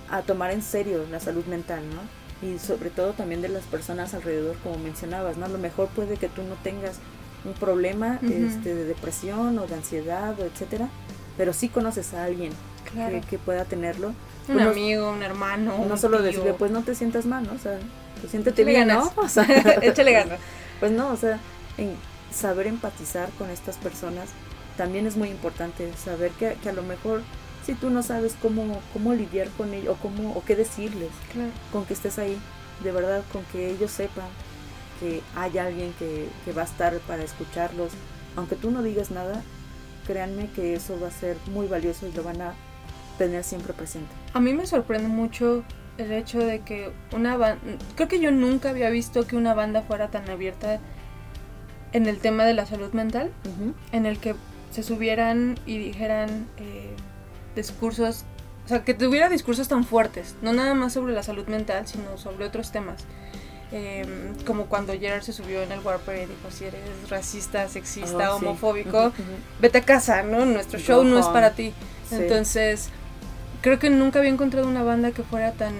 [0.09, 2.47] a tomar en serio la salud mental, ¿no?
[2.47, 5.45] Y sobre todo también de las personas alrededor, como mencionabas, ¿no?
[5.45, 6.99] A lo mejor puede que tú no tengas
[7.45, 8.47] un problema uh -huh.
[8.47, 10.89] este, de depresión o de ansiedad o etcétera,
[11.37, 12.51] pero sí conoces a alguien
[12.93, 13.19] claro.
[13.21, 14.09] que, que, pueda tenerlo.
[14.47, 15.77] Un pues amigo, un hermano.
[15.77, 16.27] No un solo tío.
[16.27, 17.53] decirle, pues no te sientas mal, ¿no?
[17.53, 17.77] O sea,
[18.19, 18.87] pues siéntete bien.
[18.87, 19.11] ¿no?
[19.17, 19.43] O sea,
[19.81, 20.39] Échale ganas.
[20.79, 21.39] Pues no, o sea,
[21.77, 21.95] en
[22.33, 24.29] saber empatizar con estas personas
[24.77, 25.91] también es muy importante.
[25.95, 27.21] Saber que, que a lo mejor
[27.65, 31.51] si tú no sabes cómo, cómo lidiar con ellos o, cómo, o qué decirles, claro.
[31.71, 32.37] con que estés ahí,
[32.83, 34.27] de verdad, con que ellos sepan
[34.99, 37.91] que hay alguien que, que va a estar para escucharlos,
[38.35, 39.41] aunque tú no digas nada,
[40.05, 42.53] créanme que eso va a ser muy valioso y lo van a
[43.17, 44.09] tener siempre presente.
[44.33, 45.63] A mí me sorprende mucho
[45.97, 47.61] el hecho de que una banda,
[47.95, 50.79] creo que yo nunca había visto que una banda fuera tan abierta
[51.93, 53.31] en el tema de la salud mental,
[53.91, 54.35] en el que
[54.71, 56.89] se subieran y dijeran eh,
[57.55, 58.25] discursos,
[58.65, 62.17] o sea, que tuviera discursos tan fuertes, no nada más sobre la salud mental, sino
[62.17, 63.05] sobre otros temas.
[63.71, 68.35] Em, como cuando Gerard se subió en el Warper y dijo, si eres racista, sexista,
[68.35, 68.45] Oh, sí.
[68.45, 69.11] homofóbico,
[69.59, 70.45] vete a casa, ¿no?
[70.45, 71.73] Nuestro show no es para ti.
[72.07, 72.15] Sí.
[72.15, 72.89] Entonces,
[73.61, 75.73] creo que nunca había encontrado una banda que fuera tan,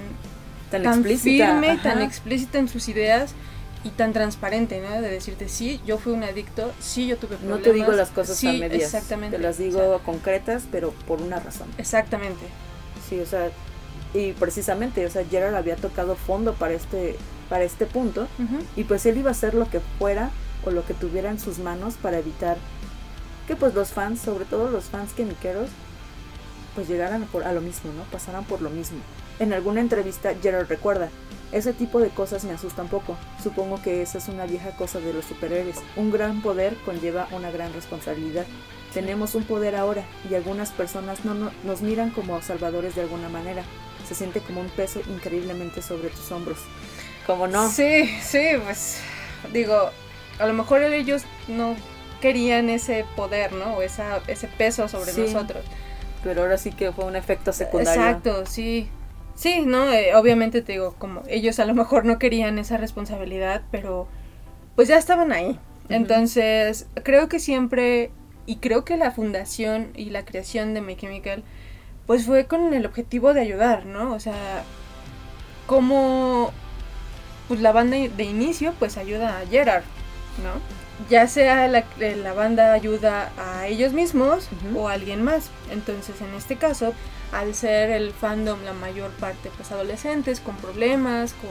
[0.71, 1.45] tan, tan explícita.
[1.51, 1.83] firme, ajá.
[1.83, 3.35] tan explícita en sus ideas
[3.83, 5.01] y tan transparente, ¿no?
[5.01, 7.63] De decirte, sí, yo fui un adicto, sí, yo tuve No problemas.
[7.63, 8.83] te digo las cosas sí, a medias.
[8.83, 9.37] Exactamente.
[9.37, 11.67] Te las digo o sea, concretas, pero por una razón.
[11.77, 12.45] exactamente.
[13.09, 13.49] Sí, o sea,
[14.13, 17.17] y precisamente, o sea, Gerard había tocado fondo para este,
[17.49, 18.27] para este punto,
[18.75, 20.31] y pues él iba a hacer lo que fuera
[20.65, 22.57] o lo que tuviera en sus manos para evitar
[23.47, 25.69] que pues los fans, sobre todo los fans quemiqueros,
[26.75, 28.03] pues llegaran por, a lo mismo, ¿no?
[28.05, 28.97] Pasaran por lo mismo.
[29.39, 31.09] En alguna entrevista Gerard recuerda,
[31.53, 33.15] ese tipo de cosas me asustan poco.
[33.41, 35.77] Supongo que esa es una vieja cosa de los superhéroes.
[35.95, 38.45] Un gran poder conlleva una gran responsabilidad.
[38.93, 43.29] Tenemos un poder ahora y algunas personas no, no- nos miran como salvadores de alguna
[43.29, 43.63] manera.
[44.07, 46.57] Se siente como un peso increíblemente sobre tus hombros.
[47.25, 47.69] ¿Cómo no?
[47.71, 48.97] Sí, sí, pues
[49.53, 49.89] digo,
[50.39, 51.75] a lo mejor ellos no
[52.21, 53.75] querían ese poder, ¿no?
[53.75, 55.21] O esa, ese peso sobre Sí.
[55.21, 55.63] nosotros.
[56.23, 58.01] Pero ahora sí que fue un efecto secundario.
[58.01, 58.89] Exacto, sí.
[59.35, 59.91] Sí, ¿no?
[59.91, 64.07] Eh, obviamente te digo, como ellos a lo mejor no querían esa responsabilidad, pero
[64.75, 65.59] pues ya estaban ahí.
[65.89, 68.11] Entonces, creo que siempre,
[68.45, 71.43] y creo que la fundación y la creación de My Chemical,
[72.05, 74.13] pues fue con el objetivo de ayudar, ¿no?
[74.13, 74.63] O sea,
[75.67, 76.51] como
[77.47, 79.83] pues la banda de inicio, pues ayuda a Gerard,
[80.43, 80.82] ¿no?
[81.09, 85.49] Ya sea la, la banda ayuda a ellos mismos o a alguien más.
[85.71, 86.93] Entonces, en este caso,
[87.31, 91.49] al ser el fandom la mayor parte pues adolescentes con problemas, con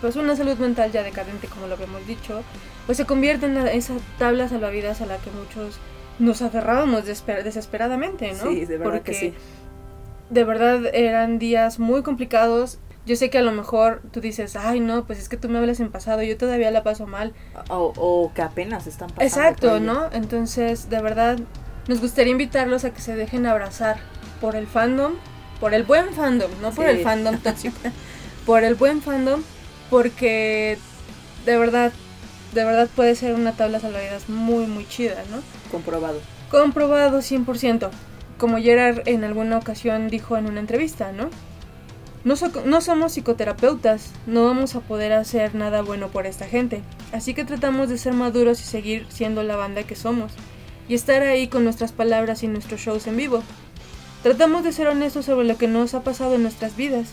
[0.00, 2.42] pues una salud mental ya decadente como lo habíamos dicho,
[2.86, 5.76] pues se convierte en esa tabla salvavidas a la que muchos
[6.18, 8.50] nos aferrábamos desesper- desesperadamente, ¿no?
[8.50, 9.34] Sí, de verdad Porque que sí.
[10.30, 12.78] de verdad eran días muy complicados.
[13.06, 15.58] Yo sé que a lo mejor tú dices, ay no, pues es que tú me
[15.58, 17.34] hablas en pasado, yo todavía la paso mal.
[17.68, 19.24] O, o que apenas están pasando.
[19.24, 19.80] Exacto.
[19.80, 20.08] ¿no?
[20.12, 21.38] Entonces, de verdad,
[21.86, 23.98] nos gustaría invitarlos a que se dejen abrazar
[24.40, 25.14] por el fandom,
[25.60, 27.76] por el buen fandom, no por el fandom tóxico,
[28.46, 29.42] por el buen fandom,
[29.90, 30.78] porque
[31.44, 31.92] de verdad,
[32.54, 35.42] de verdad puede ser una tabla salvavidas muy, muy chida, ¿no?
[35.70, 36.20] Comprobado.
[36.50, 37.90] Comprobado 100%,
[38.38, 41.28] como Gerard en alguna ocasión dijo en una entrevista, ¿no?
[42.24, 46.82] No, so- no somos psicoterapeutas, no vamos a poder hacer nada bueno por esta gente,
[47.12, 50.32] así que tratamos de ser maduros y seguir siendo la banda que somos,
[50.88, 53.42] y estar ahí con nuestras palabras y nuestros shows en vivo.
[54.22, 57.08] Tratamos de ser honestos sobre lo que nos ha pasado en nuestras vidas.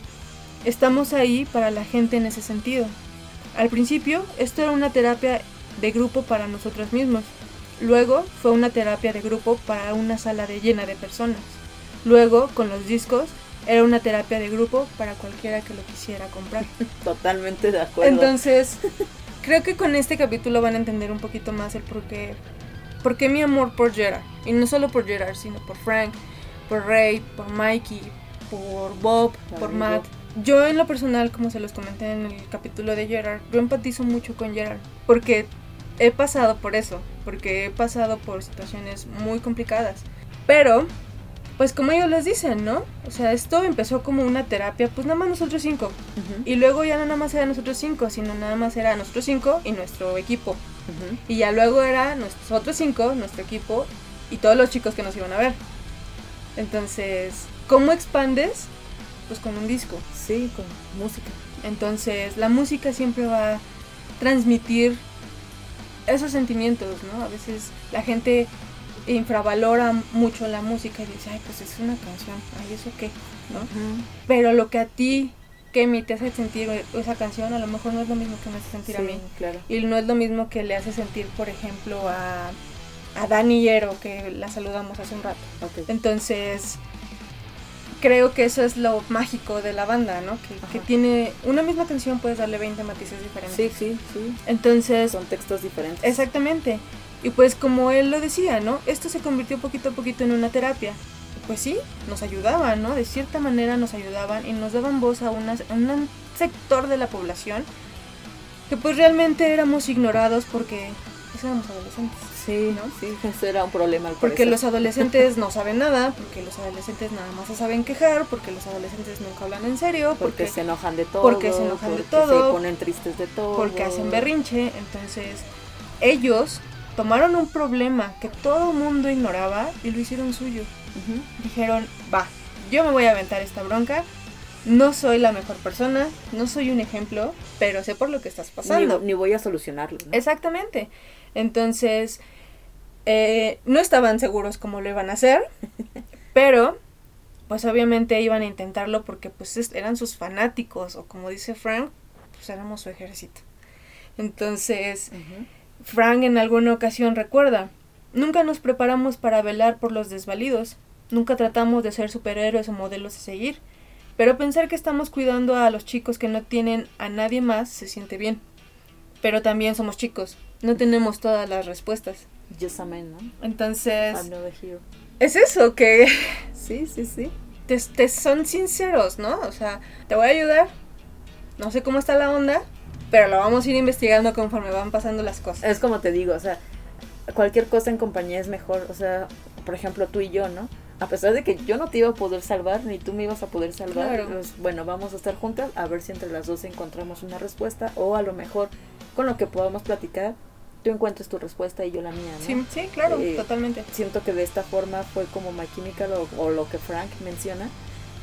[0.63, 2.85] Estamos ahí para la gente en ese sentido.
[3.57, 5.41] Al principio, esto era una terapia
[5.81, 7.23] de grupo para nosotros mismos.
[7.81, 11.39] Luego fue una terapia de grupo para una sala de llena de personas.
[12.05, 13.27] Luego, con los discos,
[13.67, 16.65] era una terapia de grupo para cualquiera que lo quisiera comprar.
[17.03, 18.11] Totalmente de acuerdo.
[18.11, 18.77] Entonces,
[19.41, 22.35] creo que con este capítulo van a entender un poquito más el por qué,
[23.03, 24.23] por qué mi amor por Gerard.
[24.45, 26.13] Y no solo por Gerard, sino por Frank,
[26.69, 28.01] por Ray, por Mikey,
[28.49, 29.71] por Bob, por.
[29.71, 30.05] Matt.
[30.43, 34.03] Yo en lo personal, como se los comenté en el capítulo de Gerard, yo empatizo
[34.03, 34.79] mucho con Gerard.
[35.05, 35.45] Porque
[35.99, 37.01] he pasado por eso.
[37.25, 40.03] Porque he pasado por situaciones muy complicadas.
[40.47, 40.87] Pero,
[41.61, 42.83] pues como ellos les dicen, ¿no?
[43.07, 45.91] O sea, esto empezó como una terapia, pues nada más nosotros cinco.
[46.43, 49.61] Y luego ya no nada más era nosotros cinco, sino nada más era nosotros cinco
[49.63, 50.55] y nuestro equipo.
[51.27, 53.85] Y ya luego era nosotros cinco, nuestro equipo
[54.31, 55.53] y todos los chicos que nos iban a ver.
[56.57, 58.65] Entonces, ¿cómo expandes?
[59.27, 59.99] Pues con un disco.
[60.15, 60.65] Sí, con
[60.97, 61.29] música.
[61.63, 63.59] Entonces, la música siempre va a
[64.19, 64.97] transmitir
[66.07, 67.23] esos sentimientos, ¿no?
[67.23, 68.47] A veces la gente
[69.07, 73.07] infravalora mucho la música y dice, ay, pues es una canción, ay, ¿eso qué?
[73.53, 73.59] ¿No?
[74.27, 75.31] Pero lo que a ti,
[75.73, 78.57] Kemi, te hace sentir esa canción, a lo mejor no es lo mismo que me
[78.57, 79.17] hace sentir a mí.
[79.37, 79.59] claro.
[79.69, 82.51] Y no es lo mismo que le hace sentir, por ejemplo, a,
[83.15, 85.37] a Dani Hierro, que la saludamos hace un rato.
[85.87, 86.75] Entonces,
[88.01, 90.37] creo que eso es lo mágico de la banda, ¿no?
[90.47, 93.55] Que, que tiene una misma canción, puedes darle 20 matices diferentes.
[93.55, 94.33] Sí, sí, sí.
[94.47, 96.03] Entonces, Son textos diferentes.
[96.03, 96.79] exactamente.
[97.23, 98.79] Y pues como él lo decía, ¿no?
[98.85, 100.93] Esto se convirtió poquito a poquito en una terapia.
[101.47, 101.77] Pues sí,
[102.09, 102.95] nos ayudaban, ¿no?
[102.95, 107.63] De cierta manera nos ayudaban y nos daban voz a, un sector de la población
[108.69, 110.89] que pues realmente éramos ignorados porque
[111.31, 112.17] pues éramos adolescentes.
[112.45, 112.81] Sí, ¿no?
[112.99, 117.11] Sí, eso era un problema al Porque los adolescentes no saben nada, porque los adolescentes
[117.11, 120.61] nada más se saben quejar, porque los adolescentes nunca hablan en serio, porque, porque, se
[120.61, 121.21] enojan de todo.
[121.21, 123.55] porque se enojan de todo, se ponen tristes de todo.
[123.55, 124.71] porque hacen berrinche.
[124.75, 125.41] Entonces,
[125.99, 126.61] ellos
[127.01, 130.63] tomaron un problema que todo el mundo ignoraba y lo hicieron suyo.
[131.43, 132.27] Dijeron, va,
[132.71, 134.03] yo me voy a aventar esta bronca.
[134.65, 138.49] No soy la mejor persona, no soy un ejemplo, pero sé por lo que estás
[138.49, 138.99] Ni, pasando.
[138.99, 139.97] ni voy a solucionarlo.
[140.05, 140.11] ¿no?
[140.13, 140.89] Exactamente.
[141.33, 142.19] Entonces,
[143.07, 145.41] eh, no estaban seguros cómo lo iban a hacer,
[146.33, 146.77] pero
[147.47, 151.89] pues obviamente iban a intentarlo porque pues es- eran sus fanáticos o como dice Frank,
[152.35, 153.41] pues éramos su ejército.
[154.19, 155.11] Entonces.
[155.83, 157.69] Frank en alguna ocasión recuerda,
[158.13, 160.77] nunca nos preparamos para velar por los desvalidos,
[161.09, 163.57] nunca tratamos de ser superhéroes o modelos a seguir,
[164.17, 167.87] pero pensar que estamos cuidando a los chicos que no tienen a nadie más se
[167.87, 168.39] siente bien.
[169.21, 172.27] Pero también somos chicos, no tenemos todas las respuestas.
[172.59, 173.17] Just a man, ¿no?
[173.41, 174.79] Entonces, I'm not a hero.
[175.19, 176.07] es eso, que
[176.53, 177.31] Sí, sí, sí.
[177.67, 179.39] te, te son sinceros, ¿no?
[179.41, 180.67] O sea, te voy a ayudar,
[181.57, 182.61] no sé cómo está la onda,
[183.11, 185.63] pero lo vamos a ir investigando conforme van pasando las cosas.
[185.65, 186.57] Es como te digo, o sea,
[187.33, 188.87] cualquier cosa en compañía es mejor.
[188.89, 189.27] O sea,
[189.65, 190.67] por ejemplo, tú y yo, ¿no?
[190.99, 193.41] A pesar de que yo no te iba a poder salvar, ni tú me ibas
[193.43, 194.29] a poder salvar, Claro.
[194.29, 197.91] pues, bueno, vamos a estar juntas a ver si entre las dos encontramos una respuesta
[197.95, 198.69] o a lo mejor
[199.15, 200.35] con lo que podamos platicar,
[200.83, 202.45] tú encuentres tu respuesta y yo la mía, ¿no?
[202.45, 203.83] Sí, sí, claro, Eh, totalmente.
[203.91, 207.67] Siento que de esta forma fue como My Chemical o, o lo que Frank menciona,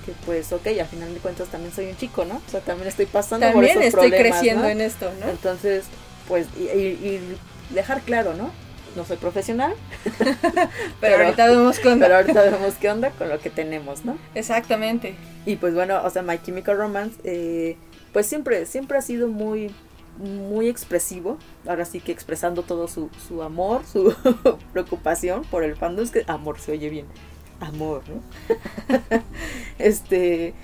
[0.09, 2.37] que pues, ok, al final de cuentas también soy un chico, ¿no?
[2.37, 4.69] O sea, también estoy pasando por También esos estoy problemas, creciendo ¿no?
[4.71, 5.29] en esto, ¿no?
[5.29, 5.85] Entonces,
[6.27, 7.39] pues, y, y-
[7.71, 8.51] y dejar claro, ¿no?
[8.97, 9.75] No soy profesional,
[10.19, 10.31] Pero,
[11.01, 12.01] pero- ahorita vemos con...
[12.01, 14.17] pero ahorita vemos qué onda con lo que tenemos, ¿no?
[14.35, 15.15] Exactamente.
[15.47, 17.77] Y pues bueno, o sea, My Chemical Romance, eh,
[18.13, 19.73] pues siempre, siempre ha sido muy,
[20.19, 21.39] muy expresivo.
[21.67, 24.15] Ahora sí que expresando todo su, su amor, su
[24.73, 26.05] preocupación por el fandom.
[26.05, 27.07] Es que amor se oye bien.
[27.61, 28.23] Amor, ¿no?
[29.79, 30.55] este.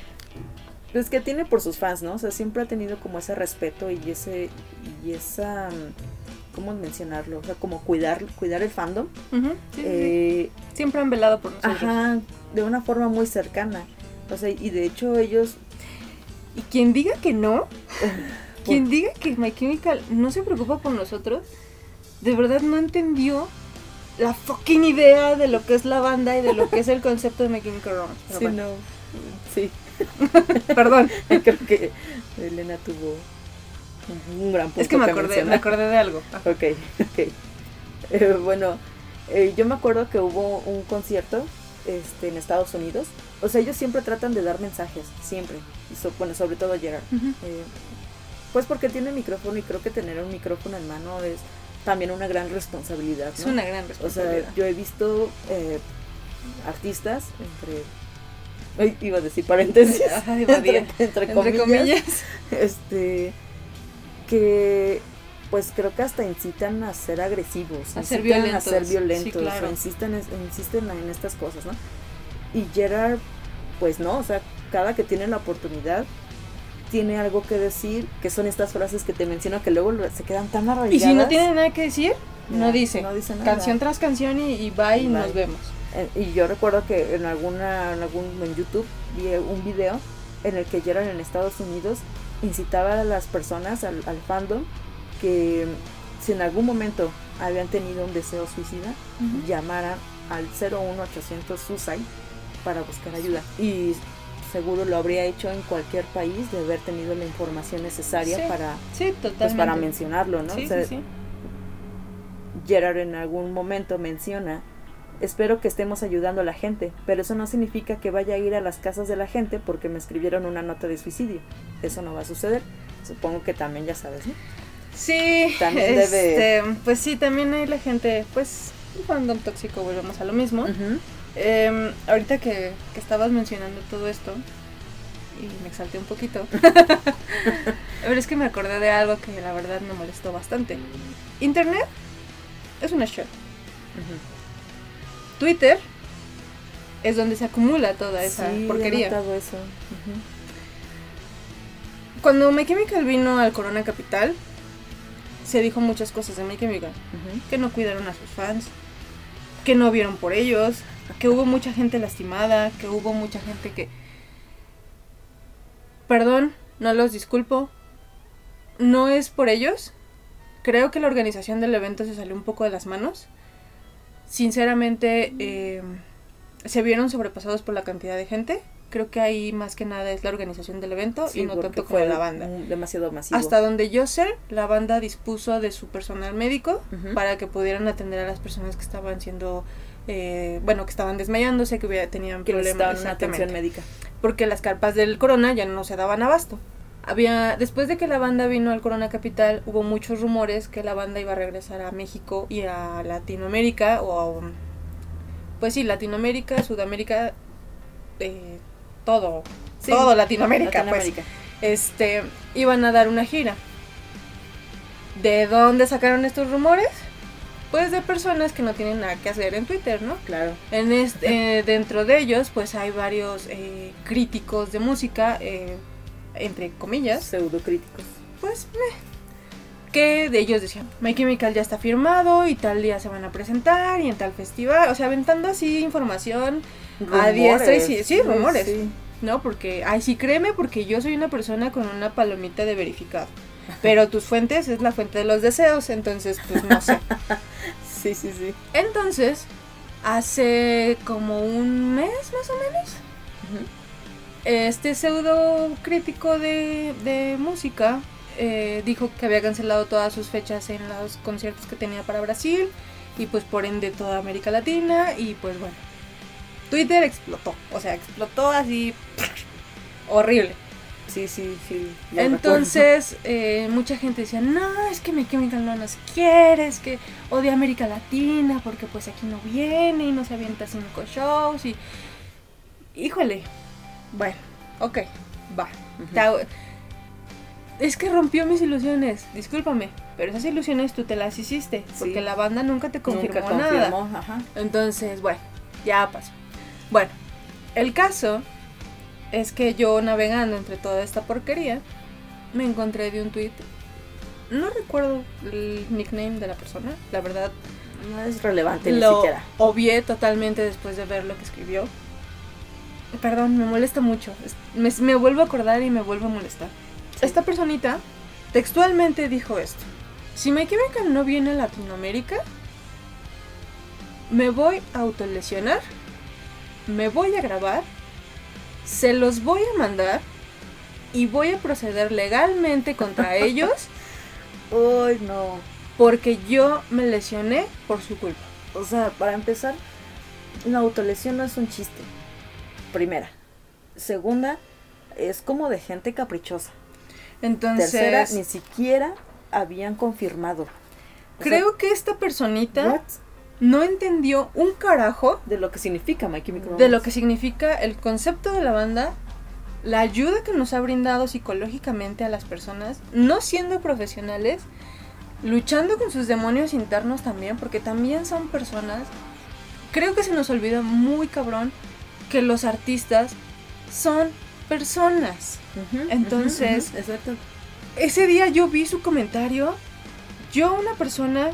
[0.93, 2.15] Pues que tiene por sus fans, ¿no?
[2.15, 4.49] O sea, siempre ha tenido como ese respeto y ese.
[5.05, 5.69] y esa.
[6.55, 7.41] ¿Cómo mencionarlo?
[7.41, 9.09] O sea, como cuidar, cuidar el fandom.
[9.33, 9.41] Sí,
[9.75, 9.83] sí.
[9.85, 11.83] Eh, Siempre han velado por nosotros.
[11.83, 12.21] Ajá,
[12.55, 13.85] de una forma muy cercana.
[14.31, 15.57] O sea, y de hecho ellos,
[16.57, 17.67] Y quien diga que no,
[18.65, 21.45] quien diga que My Chemical no se preocupa por nosotros,
[22.21, 23.49] de verdad no entendió
[24.19, 27.01] la fucking idea de lo que es la banda y de lo que es el
[27.01, 27.81] concepto de Romance.
[27.85, 28.75] Pero sí, bueno, no,
[29.55, 29.71] sí,
[30.75, 31.91] Perdón, creo que
[32.41, 33.17] Elena tuvo
[34.39, 36.23] un gran punto es que me acordé, me acordé de algo.
[36.33, 36.51] Ajá.
[36.51, 36.63] Ok,
[37.01, 37.29] ok.
[38.11, 38.79] Eh, bueno,
[39.31, 41.45] eh, yo me acuerdo que hubo un concierto
[41.87, 43.07] este, en Estados Unidos.
[43.41, 45.57] O sea, ellos siempre tratan de dar mensajes, siempre.
[45.93, 47.03] Y so- bueno, sobre todo Gerard.
[47.13, 47.63] Eh,
[48.53, 51.39] pues porque tiene micrófono y creo que tener un micrófono en mano es
[51.85, 53.33] también una gran responsabilidad.
[53.37, 54.45] Es una gran O responsabilidad.
[54.45, 55.79] sea, yo he visto eh,
[56.67, 57.83] artistas entre...
[58.77, 60.03] Ay, iba a decir paréntesis.
[60.13, 62.03] Ajá, entre, entre Entre comillas.
[62.51, 63.33] Este...
[64.29, 65.01] Que...
[65.51, 67.97] Pues creo que hasta incitan a ser agresivos.
[67.97, 68.55] A ser violentos.
[68.67, 69.41] A ser Sí, violentos.
[69.43, 69.69] claro.
[69.69, 71.73] o insisten, insisten en estas cosas, ¿no?
[72.59, 73.19] Y Gerard,
[73.79, 74.41] pues no, o sea,
[74.73, 76.07] cada que tiene la oportunidad
[76.95, 80.47] tiene algo que decir, que son estas frases que te menciono que luego se quedan
[80.47, 80.95] tan arraigadas.
[80.95, 82.13] Y si no tiene nada que decir,
[82.51, 83.03] no, No, dice.
[83.03, 83.45] no dice nada.
[83.45, 85.09] Canción tras canción y, y bye y Bye.
[85.09, 85.59] nos vemos.
[86.15, 89.99] Y yo recuerdo que en alguna, en algún en YouTube vi un video
[90.45, 91.99] en el que Gerard en Estados Unidos
[92.45, 94.63] incitaba a las personas, al, al fandom,
[95.21, 95.67] que
[96.25, 99.49] si en algún momento habían tenido un deseo suicida, Ujú.
[99.49, 99.99] llamaran
[100.31, 101.99] al 01800 Suicide
[102.65, 103.41] para buscar ayuda.
[103.59, 103.95] Y
[104.55, 108.77] seguro lo habría hecho en cualquier país de haber tenido la información necesaria Sí, para,
[108.97, 110.55] Sí, pues, para mencionarlo, ¿no?
[110.55, 110.87] Sí, O sea.
[112.67, 114.63] Gerard en algún momento menciona,
[115.21, 118.55] espero que estemos ayudando a la gente, pero eso no significa que vaya a ir
[118.55, 121.41] a las casas de la gente porque me escribieron una nota de suicidio.
[121.83, 122.63] Eso no va a suceder.
[123.07, 124.33] Supongo que también ya sabes, ¿no?
[124.95, 130.21] Sí, También debe- este, pues sí, también hay la gente, pues, un fandom tóxico, volvemos
[130.21, 130.63] a lo mismo.
[130.63, 130.99] Ujú.
[131.37, 134.35] Em, ahorita que, que estabas mencionando todo esto,
[135.41, 136.47] y me exalté un poquito,
[138.03, 140.79] pero es que me acordé de algo que la verdad me molestó bastante.
[141.41, 141.87] Internet
[142.81, 143.05] es una.
[143.05, 143.23] Ujú.
[145.41, 145.79] Twitter
[147.03, 149.11] es donde se acumula toda esa Sí, he porquería.
[149.11, 149.57] notado eso.
[149.57, 150.19] Ujú.
[152.23, 154.35] Cuando My Chemical vino al Corona Capital,
[155.47, 156.93] se dijo muchas cosas de My Chemical.
[157.51, 158.67] Que no cuidaron a sus fans,
[159.65, 160.77] que no vieron por ellos,
[161.19, 163.89] que hubo mucha gente lastimada, que hubo mucha gente que...
[166.09, 167.71] Perdón, no los disculpo.
[168.79, 169.93] No es por ellos,
[170.65, 173.27] Creo que la organización del evento se salió un poco de las manos.
[174.27, 175.83] Sinceramente, eh,
[176.65, 178.63] se vieron sobrepasados por la cantidad de gente.
[178.89, 181.85] Creo que ahí más que nada es la organización del evento Sí, y no tanto
[181.85, 182.49] como la banda.
[182.49, 183.39] demasiado masivo.
[183.39, 186.81] Hasta donde yo sé, la banda dispuso de su personal médico
[187.13, 189.65] para que pudieran atender a las personas que estaban siendo,
[190.09, 193.01] eh, bueno, que estaban desmayándose, que hubiera- tenían que problemas.
[193.01, 193.83] una atención médica.
[194.21, 196.59] Porque las carpas del Corona ya no se daban abasto.
[197.07, 200.95] Había, después de que la banda vino al Corona Capital, hubo muchos rumores que la
[200.95, 204.51] banda iba a regresar a México y a Latinoamérica, o a,
[205.61, 207.35] pues sí, Latinoamérica, Sudamérica,
[208.21, 208.59] eh,
[209.05, 209.43] todo,
[209.81, 211.23] Sí, todo Latinoamérica, pues Latinoamérica.
[211.61, 212.23] este,
[212.55, 213.55] iban a dar una gira.
[215.23, 216.89] ¿De dónde sacaron estos rumores?
[217.75, 220.15] Pues de personas que no tienen nada que hacer en Twitter, ¿no?
[220.27, 220.53] Claro.
[220.71, 225.75] En este, eh, dentro de ellos, pues hay varios eh, críticos de música, eh,
[226.37, 228.05] entre comillas, Pseudocríticos.
[228.41, 233.09] pues, meh, que de ellos decían, My Chemical ya está firmado y tal día se
[233.09, 236.63] van a presentar y en tal festival, o sea, aventando así información,
[237.11, 238.67] A diestra y sí- sí, rumores.
[238.67, 238.89] sí.
[239.21, 239.43] ¿no?
[239.43, 243.27] Porque, ay, sí, créeme, porque yo soy una persona con una palomita de verificado.
[243.83, 246.99] Pero tus fuentes es la fuente de los deseos, entonces, pues no sé.
[248.03, 248.53] Sí, sí, sí.
[248.75, 249.47] Entonces,
[250.05, 252.91] hace como un mes más o menos,
[254.45, 258.03] este pseudo crítico de, de música
[258.37, 262.69] eh, dijo que había cancelado todas sus fechas en los conciertos que tenía para Brasil
[263.17, 265.75] y pues por ende toda América Latina y pues bueno,
[266.69, 268.93] Twitter explotó, o sea, explotó así
[270.09, 270.55] horrible.
[271.15, 271.95] Sí, sí, sí.
[272.17, 274.61] Entonces, eh, mucha gente decía, no,
[274.91, 276.99] es que My Chemical no nos quiere, es que
[277.31, 281.77] odia América Latina porque pues aquí no viene y no se avienta cinco shows y...
[282.97, 283.43] Híjole,
[284.13, 284.37] bueno,
[284.81, 284.99] ok,
[285.59, 285.69] va.
[286.13, 286.35] Ta-
[287.81, 292.35] Es que rompió mis ilusiones, discúlpame, pero esas ilusiones tú te las hiciste, porque la
[292.37, 293.89] banda nunca te confirmó, Nunca nada.
[294.15, 294.39] ajá.
[294.55, 295.39] Entonces, bueno,
[295.85, 296.31] ya pasó.
[296.91, 297.11] Bueno,
[297.75, 298.43] el caso
[299.41, 301.81] es que yo navegando entre toda esta porquería,
[302.53, 303.53] me encontré de un tweet.
[304.51, 307.51] No recuerdo el nickname de la persona, la verdad.
[308.11, 309.43] No es relevante ni Lo siquiera.
[309.59, 311.85] obvié totalmente después de ver lo que escribió.
[313.23, 314.33] Perdón, me molesta mucho.
[314.75, 316.69] Me, me vuelvo a acordar y me vuelvo a molestar.
[317.19, 317.27] Sí.
[317.27, 317.99] Esta personita
[318.53, 319.83] textualmente dijo esto.
[320.35, 322.37] Si My Chemical no viene a Latinoamérica,
[324.31, 325.81] me voy a autolesionar,
[326.89, 327.83] me voy a grabar,
[328.85, 330.21] se los voy a mandar
[331.13, 333.89] y voy a proceder legalmente contra ellos
[334.71, 335.59] Uy, no.
[335.97, 338.41] porque yo me lesioné por su culpa.
[338.75, 339.75] O sea, para empezar,
[340.67, 342.03] la autolesión no es un chiste.
[342.93, 343.31] Primera.
[343.97, 344.59] Segunda,
[345.17, 346.73] es como de gente caprichosa.
[347.43, 349.15] Entonces, Tercera, ni siquiera
[349.51, 350.63] habían confirmado.
[350.63, 353.01] O sea, creo que esta personita what?
[353.61, 357.97] No entendió un carajo de lo que significa My Chemical de lo que significa el
[357.97, 359.15] concepto de la banda,
[359.85, 364.63] la ayuda que nos ha brindado psicológicamente a las personas, no siendo profesionales,
[365.43, 369.03] luchando con sus demonios internos también, porque también son personas.
[369.93, 371.71] Creo que se nos olvida muy cabrón
[372.31, 373.33] que los artistas
[373.93, 374.29] son
[374.69, 375.59] personas.
[376.11, 377.35] Entonces- exacto.
[377.97, 379.75] Ese día yo vi su comentario.
[380.53, 381.51] Yo, una persona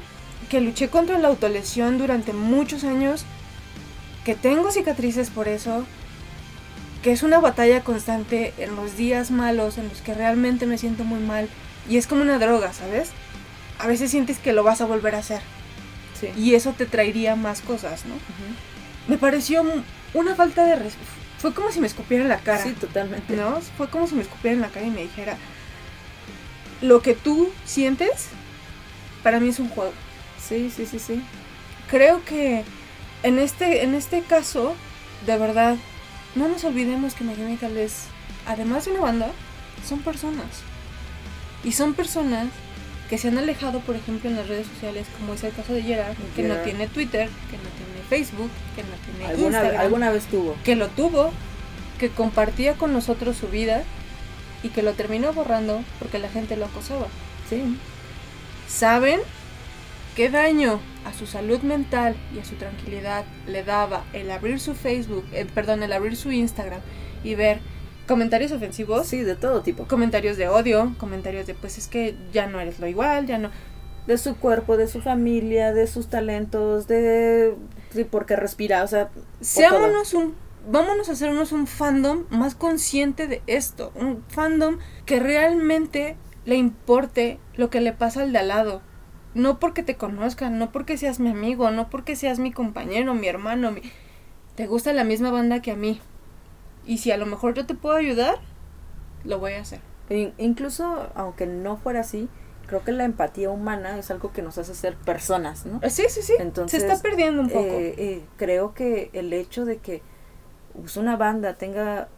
[0.50, 3.24] que luché contra la autolesión durante muchos años,
[4.24, 5.84] que tengo cicatrices por eso,
[7.02, 11.04] que es una batalla constante en los días malos, en los que realmente me siento
[11.04, 11.48] muy mal,
[11.88, 13.10] y es como una droga, ¿sabes?
[13.78, 15.40] A veces sientes que lo vas a volver a hacer,
[16.20, 16.28] Sí.
[16.36, 18.14] y eso te traería más cosas, ¿no?
[19.08, 19.64] Me pareció
[20.12, 21.10] una falta de respeto.
[21.38, 22.62] Fue como si me escupiera en la cara.
[22.62, 23.34] Sí, totalmente.
[23.34, 23.60] ¿no?
[23.78, 25.38] Fue como si me escupiera en la cara y me dijera,
[26.82, 28.26] lo que tú sientes,
[29.22, 29.92] para mí es un juego.
[30.50, 31.22] Sí, sí, sí, sí.
[31.88, 32.64] Creo que
[33.22, 34.74] en este, en este caso,
[35.24, 35.76] de verdad,
[36.34, 38.06] no nos olvidemos que My Chemical es,
[38.46, 39.30] además de una banda,
[39.88, 40.48] son personas.
[41.62, 42.48] Y son personas
[43.08, 45.82] que se han alejado, por ejemplo, en las redes sociales, como es el caso de
[45.82, 50.10] Gerard, que no tiene Twitter, que no tiene Facebook, que no tiene Alguna, Instagram alguna
[50.10, 50.56] vez tuvo.
[50.64, 51.32] que lo tuvo,
[52.00, 53.84] que compartía con nosotros su vida
[54.64, 57.06] y que lo terminó borrando porque la gente lo acosaba.
[57.48, 57.76] Sí.
[58.68, 59.20] ¿Saben
[60.20, 64.74] qué daño a su salud mental y a su tranquilidad le daba el abrir su
[64.74, 66.82] Facebook, eh, perdón, el abrir su Instagram
[67.24, 67.60] y ver
[68.06, 69.06] comentarios ofensivos?
[69.06, 69.86] Sí, de todo tipo.
[69.88, 73.50] Comentarios de odio, comentarios de pues es que ya no eres lo igual, ya no.
[74.06, 77.54] De su cuerpo, de su familia, de sus talentos, de...
[77.88, 79.08] Sí, porque respira, o sea...
[79.40, 80.34] Seámonos un.
[80.70, 83.90] Vámonos a hacernos un fandom más consciente de esto.
[83.94, 88.89] Un fandom que realmente le importe lo que le pasa al de al lado.
[89.34, 93.28] No porque te conozcan, no porque seas mi amigo, no porque seas mi compañero, mi
[93.28, 93.82] hermano, mi...
[94.56, 96.00] te gusta la misma banda que a mí.
[96.86, 98.36] Y si a lo mejor yo te puedo ayudar,
[99.24, 99.80] lo voy a hacer.
[100.08, 102.28] In- incluso, aunque no fuera así,
[102.66, 105.80] creo que la empatía humana es algo que nos hace ser personas, ¿no?
[105.88, 106.34] Sí, sí, sí.
[106.38, 107.60] Entonces, Se está perdiendo un poco.
[107.60, 110.02] Eh, eh, creo que el hecho de que
[110.72, 112.08] pues, una banda tenga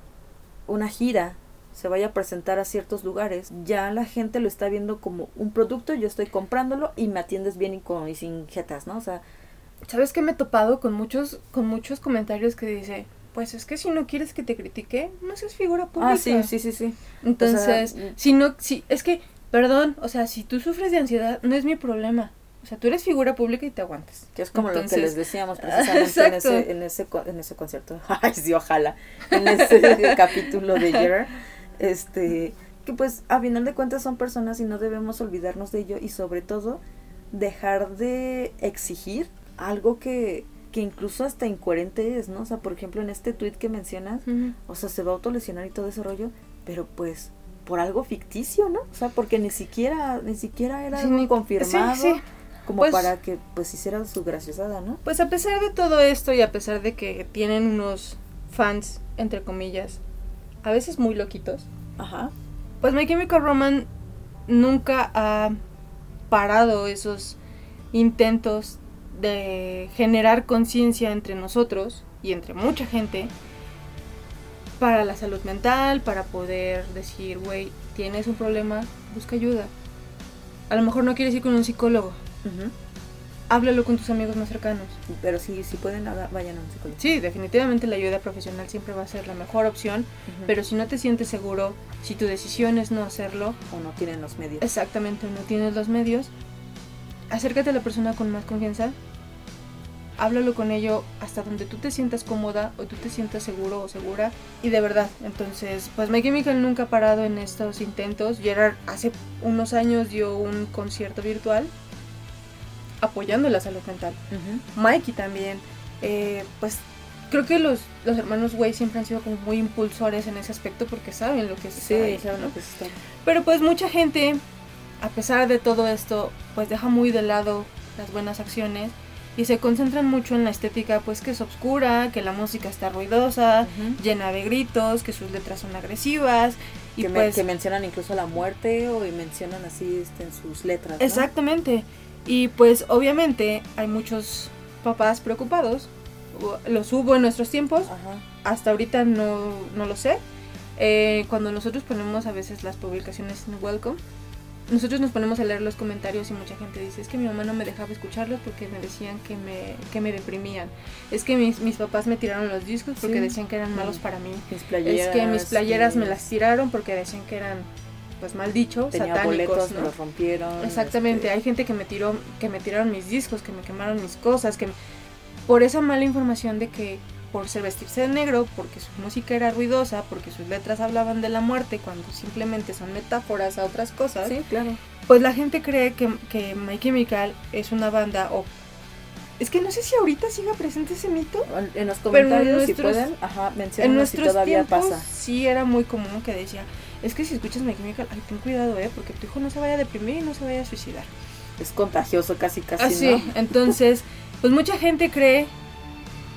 [0.67, 1.37] una gira,
[1.73, 5.53] se vaya a presentar a ciertos lugares, ya la gente lo está viendo como un
[5.53, 8.97] producto, yo estoy comprándolo y me atiendes bien y, con, y sin jetas, ¿no?
[8.97, 9.23] O sea,
[9.89, 13.77] ¿Sabes qué me he topado con muchos, con muchos comentarios que dice, pues es que
[13.77, 16.15] si no quieres que te critique, no seas figura pública.
[16.15, 16.95] ah, sí, sí, sí, sí.
[17.25, 19.21] Entonces, O sea, si no, si, es que,
[19.51, 22.33] perdón, o sea, si tú sufres de ansiedad, no es mi problema.
[22.63, 24.29] O sea, tú eres figura pública y te aguantas.
[24.37, 28.01] Que es como lo que les decíamos precisamente en ese, en, ese, en ese concierto.
[28.23, 28.95] Ay, sí, ojalá.
[29.31, 31.27] En ese capítulo de Gerard.
[31.83, 32.55] Este,
[32.85, 36.09] que pues a final de cuentas son personas y no debemos olvidarnos de ello y
[36.09, 36.81] sobre todo
[37.33, 42.41] dejar de exigir algo que, que incluso hasta incoherente es, ¿no?
[42.41, 44.23] O sea, por ejemplo, en este tweet que mencionas,
[44.67, 46.31] o sea, se va a autolesionar y todo ese rollo,
[46.65, 47.31] pero pues
[47.65, 48.81] por algo ficticio, ¿no?
[48.81, 52.21] O sea, porque ni siquiera, ni siquiera era Sí, algo ni- confirmado sí, sí.
[52.67, 54.99] como Pues- para que pues hiciera su graciosada, ¿no?
[55.05, 58.17] Pues a pesar de todo esto y a pesar de que tienen unos
[58.51, 60.01] fans, entre comillas,
[60.63, 61.67] a veces muy loquitos,
[61.99, 62.31] Ajá.
[62.81, 63.87] pues My Chemical Romance
[64.47, 65.51] nunca ha
[66.29, 67.37] parado esos
[67.93, 68.79] intentos
[69.21, 73.29] de generar conciencia entre nosotros y entre mucha gente
[74.81, 78.81] para la salud mental, para poder decir, güey, tienes un problema,
[79.15, 79.67] busca ayuda.
[80.71, 82.13] A lo mejor no quieres ir con un psicólogo,
[83.55, 84.87] háblalo con tus amigos más cercanos.
[85.21, 86.99] Pero si, si pueden, haga- vayan a un psicólogo.
[87.01, 90.45] Sí, definitivamente la ayuda profesional siempre va a ser la mejor opción, Ujú.
[90.47, 94.21] pero si no te sientes seguro, si tu decisión es no hacerlo, o no tienen
[94.23, 94.63] los medios.
[94.63, 96.29] exactamente no tienes los medios,
[97.31, 98.91] acércate a la persona con más confianza,
[100.19, 103.89] háblalo con ello hasta donde tú te sientas cómoda o tú te sientas seguro o
[103.89, 104.31] segura
[104.63, 109.11] y de verdad, entonces pues My Chemical nunca ha parado en estos intentos, Gerard hace
[109.43, 111.67] unos años dio un concierto virtual
[113.07, 114.15] apoyando la salud mental.
[114.31, 114.81] Ujú.
[114.81, 115.59] Mikey también,
[116.01, 116.79] eh, pues
[117.31, 120.87] creo que los, los hermanos Way siempre han sido como muy impulsores en ese aspecto
[120.87, 122.47] porque saben lo que es Sí, ahí, saben ¿no?
[122.49, 122.89] lo que es estar.
[123.25, 124.35] Pero pues mucha gente,
[125.03, 127.65] a pesar de todo esto, pues deja muy de lado
[127.99, 128.91] las buenas acciones
[129.37, 132.91] y se concentran mucho en la estética, pues que es oscura, que la música está
[132.91, 134.03] ruidosa, Ujú.
[134.03, 136.55] llena de gritos, que sus letras son agresivas
[136.99, 140.31] y que, me- pues que mencionan incluso la muerte o y mencionan así este, en
[140.35, 140.99] sus letras.
[141.01, 141.05] ¿no?
[141.05, 141.83] Exactamente.
[142.27, 144.49] Y pues obviamente hay muchos
[144.85, 145.89] papás preocupados.
[146.67, 147.83] Los hubo en nuestros tiempos.
[147.87, 148.19] Ajá.
[148.45, 150.19] Hasta ahorita no, no lo sé.
[150.79, 153.99] Eh, cuando nosotros ponemos a veces las publicaciones en Welcome,
[154.71, 157.45] nosotros nos ponemos a leer los comentarios y mucha gente dice, es que mi mamá
[157.45, 160.69] no me dejaba escucharlos porque me decían que me, que me deprimían.
[161.11, 163.21] Es que mis, mis papás me tiraron los discos porque Sí.
[163.21, 164.03] decían que eran malos Mm.
[164.03, 164.31] para mí.
[164.51, 165.09] Mis playeras.
[165.09, 167.59] Es que mis playeras me mis- las tiraron porque decían que eran,
[168.23, 169.49] pues mal dicho, Tenía satánicos.
[169.57, 169.81] boletos, ¿no?
[169.81, 170.65] los rompieron.
[170.65, 174.01] Exactamente, este, hay gente que me tiró, que me tiraron mis discos, que me quemaron
[174.01, 174.73] mis cosas, que me-
[175.49, 177.01] por esa mala información de que
[177.33, 181.31] por ser vestirse de negro, porque su música era ruidosa, porque sus letras hablaban de
[181.31, 184.71] la muerte cuando simplemente son metáforas a otras cosas, Sí, claro.
[185.09, 188.45] pues la gente cree que, que My Chemical es una banda o...
[189.41, 191.45] Es que no sé si ahorita siga presente ese mito.
[191.75, 194.91] En los Pero en comentarios, si nuestros- pueden, ajá, En mencionan si nuestros todavía tiempos
[194.91, 195.03] pasa.
[195.05, 196.63] sí era muy común que decía,
[197.03, 199.59] es que si escuchas My Chemical, ay, ten cuidado, eh, porque tu hijo no se
[199.61, 201.05] vaya a deprimir y no se vaya a suicidar.
[201.61, 203.23] Es contagioso casi, casi, Así, ¿no?
[203.35, 204.03] entonces,
[204.41, 205.47] pues mucha gente cree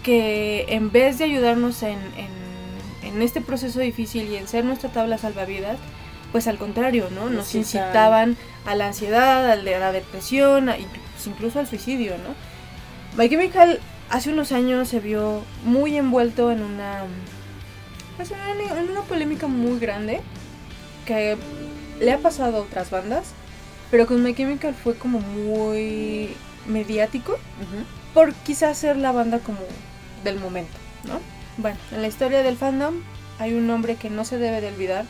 [0.04, 4.90] que en vez de ayudarnos en, en, en este proceso difícil y en ser nuestra
[4.92, 5.78] tabla salvavidas,
[6.32, 7.30] pues al contrario, ¿no?
[7.30, 7.84] Nos Incitan.
[7.88, 12.36] incitaban a la ansiedad, a la depresión, a- pues incluso al suicidio, ¿no?
[13.18, 17.04] My Chemical hace unos años se vio muy envuelto en una,
[18.18, 20.22] pues, en una- en una polémica muy grande
[21.06, 21.38] que
[22.00, 23.28] le ha pasado a otras bandas,
[23.92, 26.36] pero con My Chemical fue como muy
[26.68, 27.38] mediático
[28.14, 29.60] por quizás ser la banda como
[30.24, 31.20] del momento, ¿no?
[31.58, 32.96] Bueno, en la historia del fandom
[33.40, 35.06] hay un nombre que no se debe de olvidar.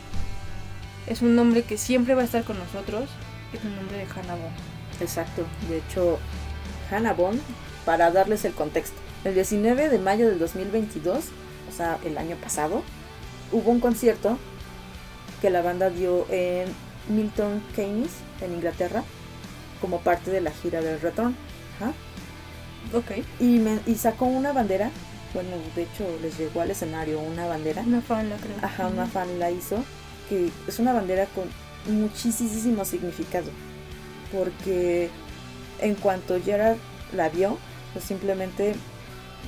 [1.06, 3.08] Es un nombre que siempre va a estar con nosotros.
[3.52, 5.00] Es el nombre de Hannah Bond.
[5.00, 5.44] Exacto.
[5.68, 6.18] De hecho,
[6.90, 7.40] Hannah Bond,
[7.84, 11.24] para darles el contexto, el 19 de mayo del 2022,
[11.68, 12.82] o sea, el año pasado,
[13.52, 14.38] hubo un concierto
[15.46, 16.66] que la banda dio en
[17.08, 19.04] Milton Keynes, en Inglaterra,
[19.80, 21.36] como parte de la gira del Return.
[21.76, 21.92] Ajá.
[22.92, 23.24] Ok.
[23.38, 24.90] Y, me- y sacó una bandera,
[25.34, 28.56] bueno, de hecho les llegó al escenario una bandera, Una fan, la creo.
[28.60, 29.84] ajá, una fan la hizo,
[30.28, 31.44] que es una bandera con
[31.94, 33.50] muchísimo significado,
[34.32, 35.10] porque
[35.78, 36.78] En cuanto Gerard
[37.14, 37.56] la vio,
[37.92, 38.74] pues simplemente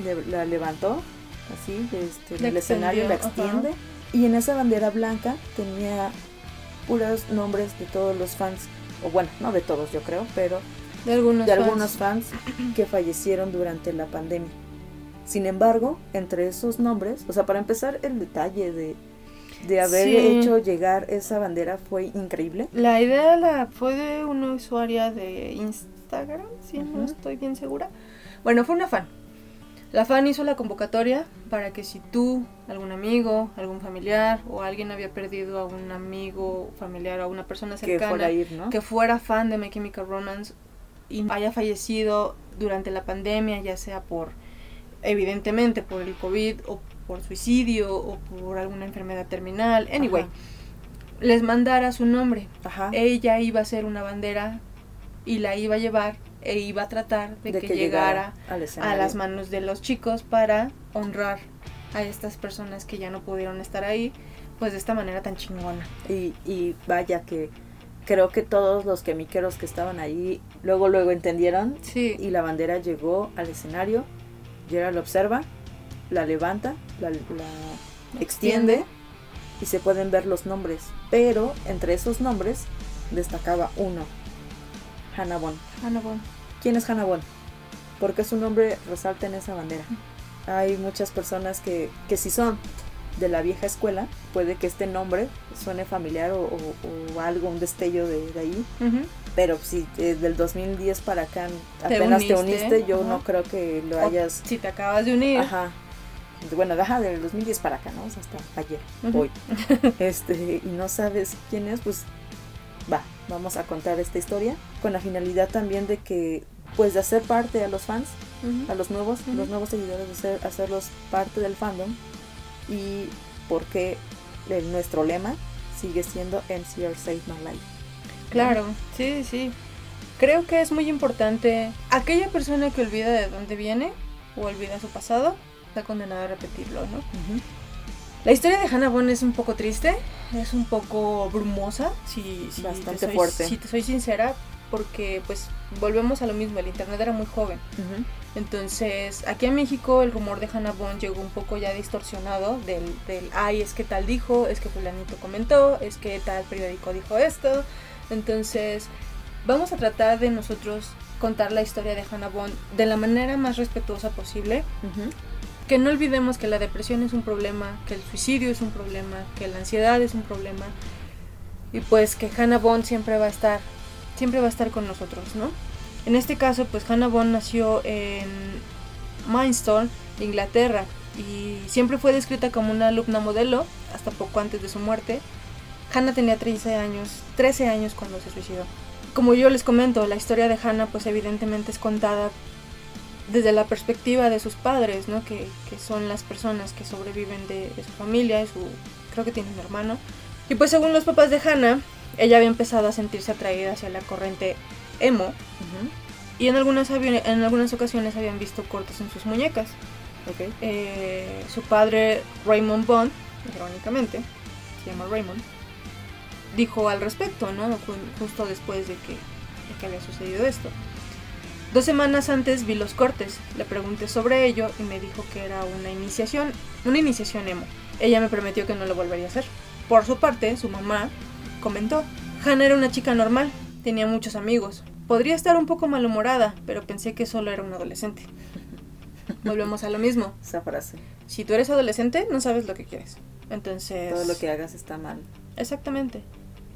[0.04, 1.02] le- la levantó
[1.52, 3.72] así este, del escenario, la extiende.
[4.12, 6.10] Y en esa bandera blanca tenía
[6.86, 8.62] puros nombres de todos los fans,
[9.06, 10.60] o bueno, no de todos yo creo, pero
[11.04, 11.64] De algunos de fans.
[11.64, 12.26] algunos fans
[12.74, 14.48] que fallecieron durante la pandemia.
[15.26, 18.96] Sin embargo, entre esos nombres, o sea, para empezar, el detalle de,
[19.66, 20.16] de haber Sí.
[20.16, 22.68] hecho llegar esa bandera fue increíble.
[22.72, 27.90] La idea la fue de una usuaria de Instagram, si no estoy bien segura.
[28.42, 29.06] Bueno, fue una fan.
[29.92, 34.90] La fan hizo la convocatoria para que si tú, algún amigo, algún familiar o alguien
[34.90, 38.52] había perdido a un amigo, familiar o a una persona Que cercana fuera a ir,
[38.52, 38.68] ¿no?
[38.68, 40.52] que fuera fan de My Chemical Romance
[41.08, 44.32] y haya fallecido durante la pandemia, ya sea por,
[45.02, 50.32] evidentemente, por el COVID o por suicidio o por alguna enfermedad terminal, anyway, Ajá.
[51.20, 52.46] les mandara su nombre.
[52.62, 52.90] Ajá.
[52.92, 54.60] Ella iba a hacer una bandera
[55.24, 59.50] y la iba a llevar e iba a tratar de, que, llegara a las manos
[59.50, 61.40] de los chicos para honrar
[61.94, 64.12] a estas personas que ya no pudieron estar ahí,
[64.58, 65.86] pues de esta manera tan chingona.
[66.08, 67.50] Y, y vaya que
[68.04, 72.78] creo que todos los quemiqueros que estaban ahí luego luego entendieron Sí, y la bandera
[72.78, 74.04] llegó al escenario,
[74.70, 75.42] Gerard la observa,
[76.10, 78.84] la levanta, la, la extiende
[79.60, 80.86] y se pueden ver los nombres.
[81.10, 82.64] Pero entre esos nombres
[83.10, 84.02] destacaba uno,
[85.18, 85.56] Hannah Bond.
[85.84, 86.00] Hannah.
[86.62, 87.22] ¿Quién es Hannah Bond?
[88.00, 89.84] Porque su nombre resalta en esa bandera.
[90.46, 92.58] Hay muchas personas que, que si son
[93.18, 95.28] de la vieja escuela, puede que este nombre
[95.62, 98.64] suene familiar o, o- o algo, un destello de, de ahí.
[98.80, 99.00] Ujú.
[99.34, 101.48] Pero si eh, del 2010 para acá
[101.86, 102.34] Te apenas te uniste,
[102.68, 103.08] uniste, yo ajá.
[103.08, 104.40] no creo que lo O hayas...
[104.44, 105.70] Si te acabas de unir, Ajá.
[106.54, 108.04] Bueno, deja del 2010 para acá, ¿no?
[108.04, 109.22] O sea, hasta ayer, Ujú.
[109.22, 109.30] hoy.
[109.98, 112.04] Este, y no sabes quién es, pues
[112.92, 116.44] va, vamos a contar esta historia con la finalidad también de que,
[116.76, 118.06] pues, de hacer parte a los fans,
[118.70, 121.88] a los nuevos, los nuevos seguidores, de hacer, hacerlos parte del fandom
[122.68, 123.04] y
[123.48, 123.96] porque
[124.48, 125.34] el- nuestro lema
[125.80, 127.64] sigue siendo MCR Save My Life.
[128.30, 128.64] Claro,
[128.96, 129.50] sí, sí.
[130.20, 131.70] Creo que es muy importante.
[131.90, 133.92] Aquella persona que olvida de dónde viene
[134.36, 135.36] o olvida su pasado,
[135.68, 136.98] está condenada a repetirlo, ¿no?
[138.28, 139.96] La historia de Hannah Bond es un poco triste,
[140.34, 143.48] es un poco brumosa, si, si Bastante te soy, fuerte.
[143.48, 144.34] Si te soy sincera,
[144.70, 145.46] porque pues
[145.80, 147.58] volvemos a lo mismo, el internet era muy joven.
[148.34, 152.94] Entonces, aquí en México el rumor de Hannah Bond llegó un poco ya distorsionado del,
[153.06, 157.16] del, ay, es que tal dijo, es que fulanito comentó, es que tal periódico dijo
[157.16, 157.64] esto.
[158.10, 158.88] Entonces,
[159.46, 163.56] vamos a tratar de nosotros contar la historia de Hannah Bond de la manera más
[163.56, 164.64] respetuosa posible.
[165.68, 169.18] Que no olvidemos que la depresión es un problema, que el suicidio es un problema,
[169.38, 170.64] que la ansiedad es un problema.
[171.74, 173.60] Y pues que Hannah Bond siempre va a estar,
[174.16, 175.50] siempre va a estar con nosotros, ¿no?
[176.06, 178.26] En este caso, pues Hannah Bond nació en
[179.30, 179.90] Mindstone,
[180.20, 180.84] Inglaterra,
[181.18, 185.20] y siempre fue descrita como una alumna modelo hasta poco antes de su muerte.
[185.92, 188.64] Hannah tenía 13 años, 13 años cuando se suicidó.
[189.12, 192.30] Como yo les comento, la historia de Hannah pues evidentemente es contada
[193.32, 195.24] desde la perspectiva de sus padres, ¿no?
[195.24, 198.66] Que, que son las personas que sobreviven de, de su familia, de su,
[199.12, 199.98] creo que tiene un hermano.
[200.48, 201.80] Y pues según los papás de Hannah,
[202.16, 204.56] ella había empezado a sentirse atraída hacia la corriente
[205.00, 205.32] emo
[206.38, 209.68] y en algunas, en algunas ocasiones habían visto cortes en sus muñecas.
[210.26, 210.48] Ok.
[210.60, 213.10] Eh, su padre Raymond Bond,
[213.54, 214.20] irónicamente,
[214.84, 215.40] se llama Raymond,
[216.56, 217.68] dijo al respecto, ¿no?
[217.68, 220.68] Ju- Justo después de que, de que había sucedido esto.
[221.74, 225.62] Dos semanas antes vi los cortes, le pregunté sobre ello y me dijo que era
[225.78, 226.50] una iniciación,
[226.86, 227.66] una iniciación emo.
[228.00, 229.44] Ella me prometió que no lo volvería a hacer.
[229.86, 231.10] Por su parte, su mamá
[231.60, 232.04] comentó,
[232.42, 233.50] Hannah era una chica normal,
[233.84, 234.82] tenía muchos amigos.
[235.06, 238.22] Podría estar un poco malhumorada, pero pensé que solo era un adolescente.
[239.44, 240.32] Volvemos a lo mismo.
[240.40, 240.96] Esa frase.
[241.26, 243.18] Si tú eres adolescente, no sabes lo que quieres.
[243.50, 244.14] Entonces...
[244.14, 245.20] Todo lo que hagas está mal.
[245.56, 246.22] Exactamente.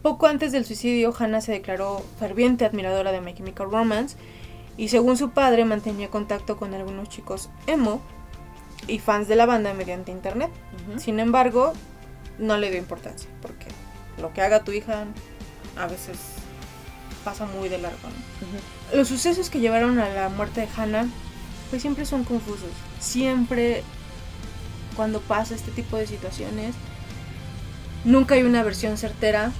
[0.02, 4.16] Poco antes del suicidio, Hannah se declaró ferviente admiradora de My Chemical Romance
[4.76, 8.00] y según su padre mantenía contacto con algunos chicos emo
[8.86, 10.50] y fans de la banda mediante internet.
[10.96, 11.72] Sin embargo,
[12.38, 13.66] no le dio importancia porque
[14.20, 15.04] lo que haga tu hija
[15.76, 16.18] a veces
[17.24, 17.98] pasa muy de largo.
[18.92, 21.06] Los sucesos que llevaron a la muerte de Hannah
[21.70, 22.70] pues siempre son confusos.
[23.00, 23.82] Siempre
[24.96, 26.74] cuando pasa este tipo de situaciones
[28.04, 29.52] nunca hay una versión certera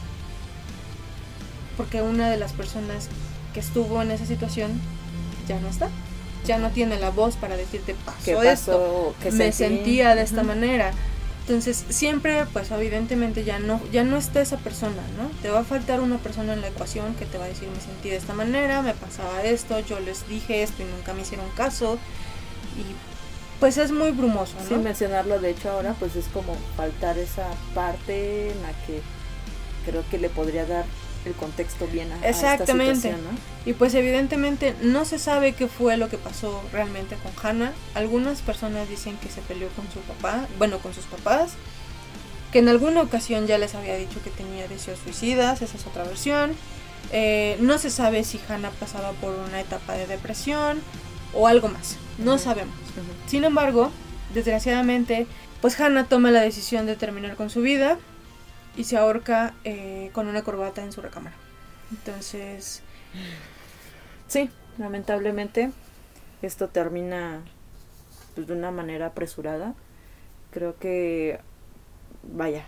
[1.77, 3.09] porque una de las personas
[3.55, 4.81] que estuvo en esa situación
[5.47, 5.88] ya no está.
[6.45, 9.14] Ya no tiene la voz para decirte pasó, ¿Qué esto pasó?
[9.22, 9.76] ¿Qué me sentí?
[9.76, 10.93] sentía de esta manera.
[11.43, 15.28] Entonces, siempre, pues evidentemente ya no, ya no está esa persona, ¿no?
[15.40, 17.80] Te va a faltar una persona en la ecuación que te va a decir, me
[17.80, 21.49] sentí de esta manera, me pasaba esto, yo les dije esto y nunca me hicieron
[21.57, 21.99] caso.
[22.76, 22.84] Y
[23.59, 24.68] pues es muy brumoso, ¿no?
[24.68, 29.01] Sin mencionarlo, de hecho, ahora pues es como faltar esa parte en la que
[29.84, 30.84] creo que le podría dar
[31.25, 32.93] el contexto bien a, Exactamente.
[32.93, 33.70] esta situación, ¿no?
[33.70, 37.73] Y pues evidentemente no se sabe qué fue lo que pasó realmente con Hannah.
[37.95, 41.53] Algunas personas dicen que se peleó con su papá, bueno, con sus papás,
[42.53, 46.05] que en alguna ocasión ya les había dicho que tenía deseos suicidas, esa es otra
[46.05, 46.53] versión.
[47.12, 50.81] Eh, no se sabe si Hannah pasaba por una etapa de depresión
[51.35, 52.75] o algo más, no sabemos.
[53.27, 53.91] Sin embargo,
[54.35, 55.27] desgraciadamente,
[55.61, 57.99] pues Hannah toma la decisión de terminar con su vida
[58.77, 61.37] y se ahorca eh, con una corbata en su recámara.
[61.91, 62.83] Entonces,
[64.33, 64.49] Sí,
[64.79, 65.73] lamentablemente
[66.41, 67.43] esto termina
[68.35, 69.75] pues, de una manera apresurada.
[70.51, 71.39] Creo que,
[72.23, 72.64] vaya,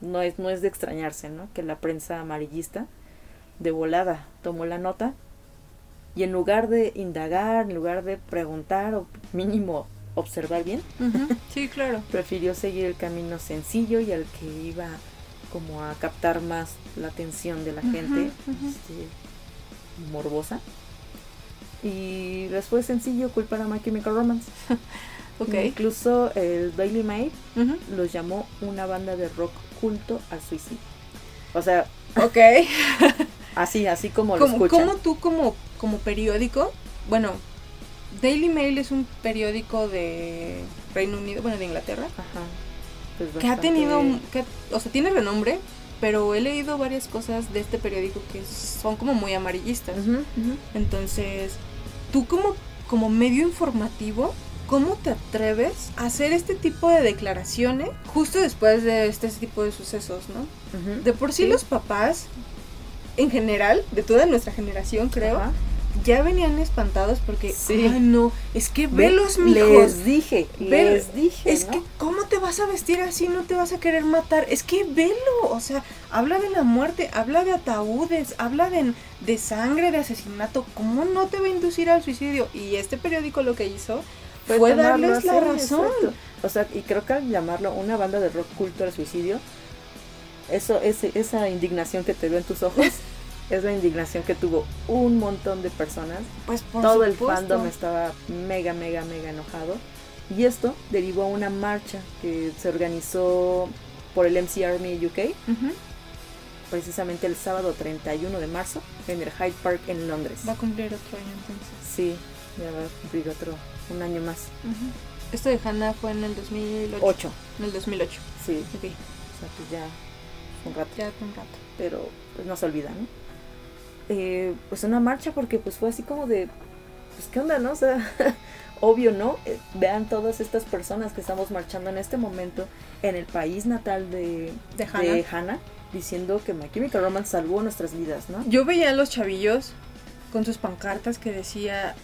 [0.00, 1.48] no es, no es de extrañarse, ¿no?
[1.52, 2.86] Que la prensa amarillista
[3.58, 5.12] de volada tomó la nota
[6.16, 10.80] y en lugar de indagar, en lugar de preguntar o mínimo observar bien,
[11.52, 12.00] sí, claro.
[12.10, 14.88] prefirió seguir el camino sencillo y al que iba
[15.54, 19.06] como a captar más la atención de la gente este,
[20.12, 20.58] morbosa.
[21.84, 24.50] Y les fue sencillo culpar a My Chemical Romance.
[25.64, 27.30] Incluso el Daily Mail
[27.96, 30.78] los llamó una banda de rock culto al suicidio.
[31.54, 31.86] O sea
[32.16, 32.36] Ok.
[33.54, 34.86] así así como lo ¿Cómo, escuchan.
[34.86, 36.72] cómo tú como, como periódico?
[37.08, 37.32] Bueno,
[38.22, 40.60] Daily Mail es un periódico de
[40.94, 42.40] Reino Unido, bueno, de Inglaterra, Ajá,
[43.18, 44.02] pues que ha tenido,
[44.32, 45.58] que, o sea, tiene renombre,
[46.00, 49.98] pero he leído varias cosas de este periódico que son como muy amarillistas.
[49.98, 50.56] Ujú, ujú.
[50.74, 51.52] Entonces,
[52.12, 52.54] tú como,
[52.88, 54.34] como medio informativo,
[54.66, 59.72] ¿cómo te atreves a hacer este tipo de declaraciones justo después de este tipo de
[59.72, 60.40] sucesos, no?
[60.78, 61.02] Ujú.
[61.04, 61.48] De por sí, Sí.
[61.48, 62.26] los papás,
[63.16, 65.40] en general, de toda nuestra generación, creo.
[66.04, 67.86] Ya venían espantados porque, Sí.
[67.90, 69.68] ay no, es que Ve- velos, mijos.
[69.70, 71.72] les dije Ve- les dije Es ¿no?
[71.72, 73.28] que, ¿cómo te vas a vestir así?
[73.28, 74.46] No te vas a querer matar.
[74.48, 75.14] Es que velo.
[75.50, 80.66] O sea, habla de la muerte, habla de ataúdes, habla de, de sangre, de asesinato.
[80.74, 82.48] ¿Cómo no te va a inducir al suicidio?
[82.52, 84.02] Y este periódico lo que hizo
[84.46, 85.86] fue, darles la razón.
[85.86, 86.12] exacto.
[86.42, 89.38] O sea, y creo que al llamarlo una banda de rock culto al suicidio,
[90.50, 92.86] eso, ese, esa indignación que te veo en tus ojos,
[93.50, 96.20] es la indignación que tuvo un montón de personas.
[96.46, 97.34] Pues por Todo el supuesto.
[97.48, 99.76] fandom estaba mega, mega, mega enojado.
[100.36, 103.68] Y esto derivó a una marcha que se organizó
[104.14, 105.34] por el MC Army UK,
[106.70, 110.38] precisamente el sábado 31 de marzo, en el Hyde Park en Londres.
[110.48, 111.74] Va a cumplir otro año entonces.
[111.94, 112.16] Sí,
[112.58, 113.54] ya va a cumplir otro,
[113.90, 114.44] un año más.
[115.32, 116.98] Esto de Hannah fue en el 2008.
[117.04, 118.20] Ocho, En el 2008.
[118.46, 118.64] sí.
[118.76, 119.86] Ok, O sea, pues ya
[120.64, 120.90] un rato.
[120.96, 121.48] ya un rato.
[121.76, 123.06] pero pues no se olvida, ¿no?
[124.08, 126.48] Eh, pues una marcha porque pues fue así como de,
[127.16, 127.72] pues qué onda, ¿no?
[127.72, 128.10] O sea,
[128.80, 129.38] obvio, ¿no?
[129.46, 132.66] Eh, vean todas estas personas que estamos marchando en este momento
[133.02, 135.12] en el país natal de, De Hannah.
[135.12, 135.58] de Hannah,
[135.92, 138.44] diciendo que My Chemical Romance salvó nuestras vidas, ¿no?
[138.46, 139.72] Yo veía a los chavillos
[140.32, 141.94] con sus pancartas que decía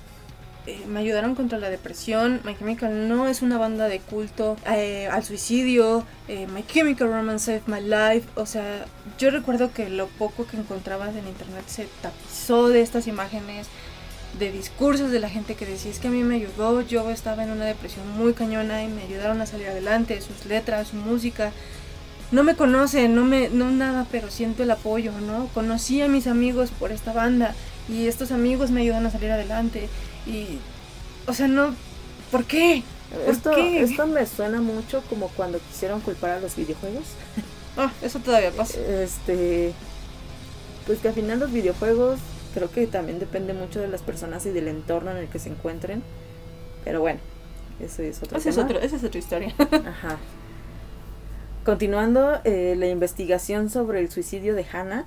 [0.66, 5.08] eh, me ayudaron contra la depresión, My Chemical no es una banda de culto eh,
[5.10, 8.84] al suicidio, eh, My Chemical Romance saved my life, o sea,
[9.18, 13.68] yo recuerdo que lo poco que encontrabas en internet se tapizó de estas imágenes
[14.38, 17.42] de discursos de la gente que decía es que a mí me ayudó, yo estaba
[17.42, 21.52] en una depresión muy cañona y me ayudaron a salir adelante, sus letras, su música,
[22.32, 25.48] no me conocen, no me, no nada, pero siento el apoyo, ¿no?
[25.52, 27.54] Conocí a mis amigos por esta banda
[27.88, 29.88] y estos amigos me ayudan a salir adelante
[30.26, 30.58] y,
[31.26, 31.74] o sea, no,
[32.30, 32.82] ¿por qué?
[33.10, 33.82] ¿Por Esto, qué?
[33.82, 37.04] esto me suena mucho como cuando quisieron culpar a los videojuegos.
[37.76, 38.78] Ah, eso todavía pasa.
[38.80, 39.72] Este,
[40.86, 42.18] pues que al final los videojuegos
[42.54, 45.48] creo que también depende mucho de las personas y del entorno en el que se
[45.50, 46.02] encuentren.
[46.84, 47.20] Pero bueno,
[47.80, 48.66] eso es otro Esa es, tema.
[48.66, 49.54] otro, esa es otra historia.
[49.86, 50.18] Ajá.
[51.64, 55.06] Continuando, eh, la investigación sobre el suicidio de Hannah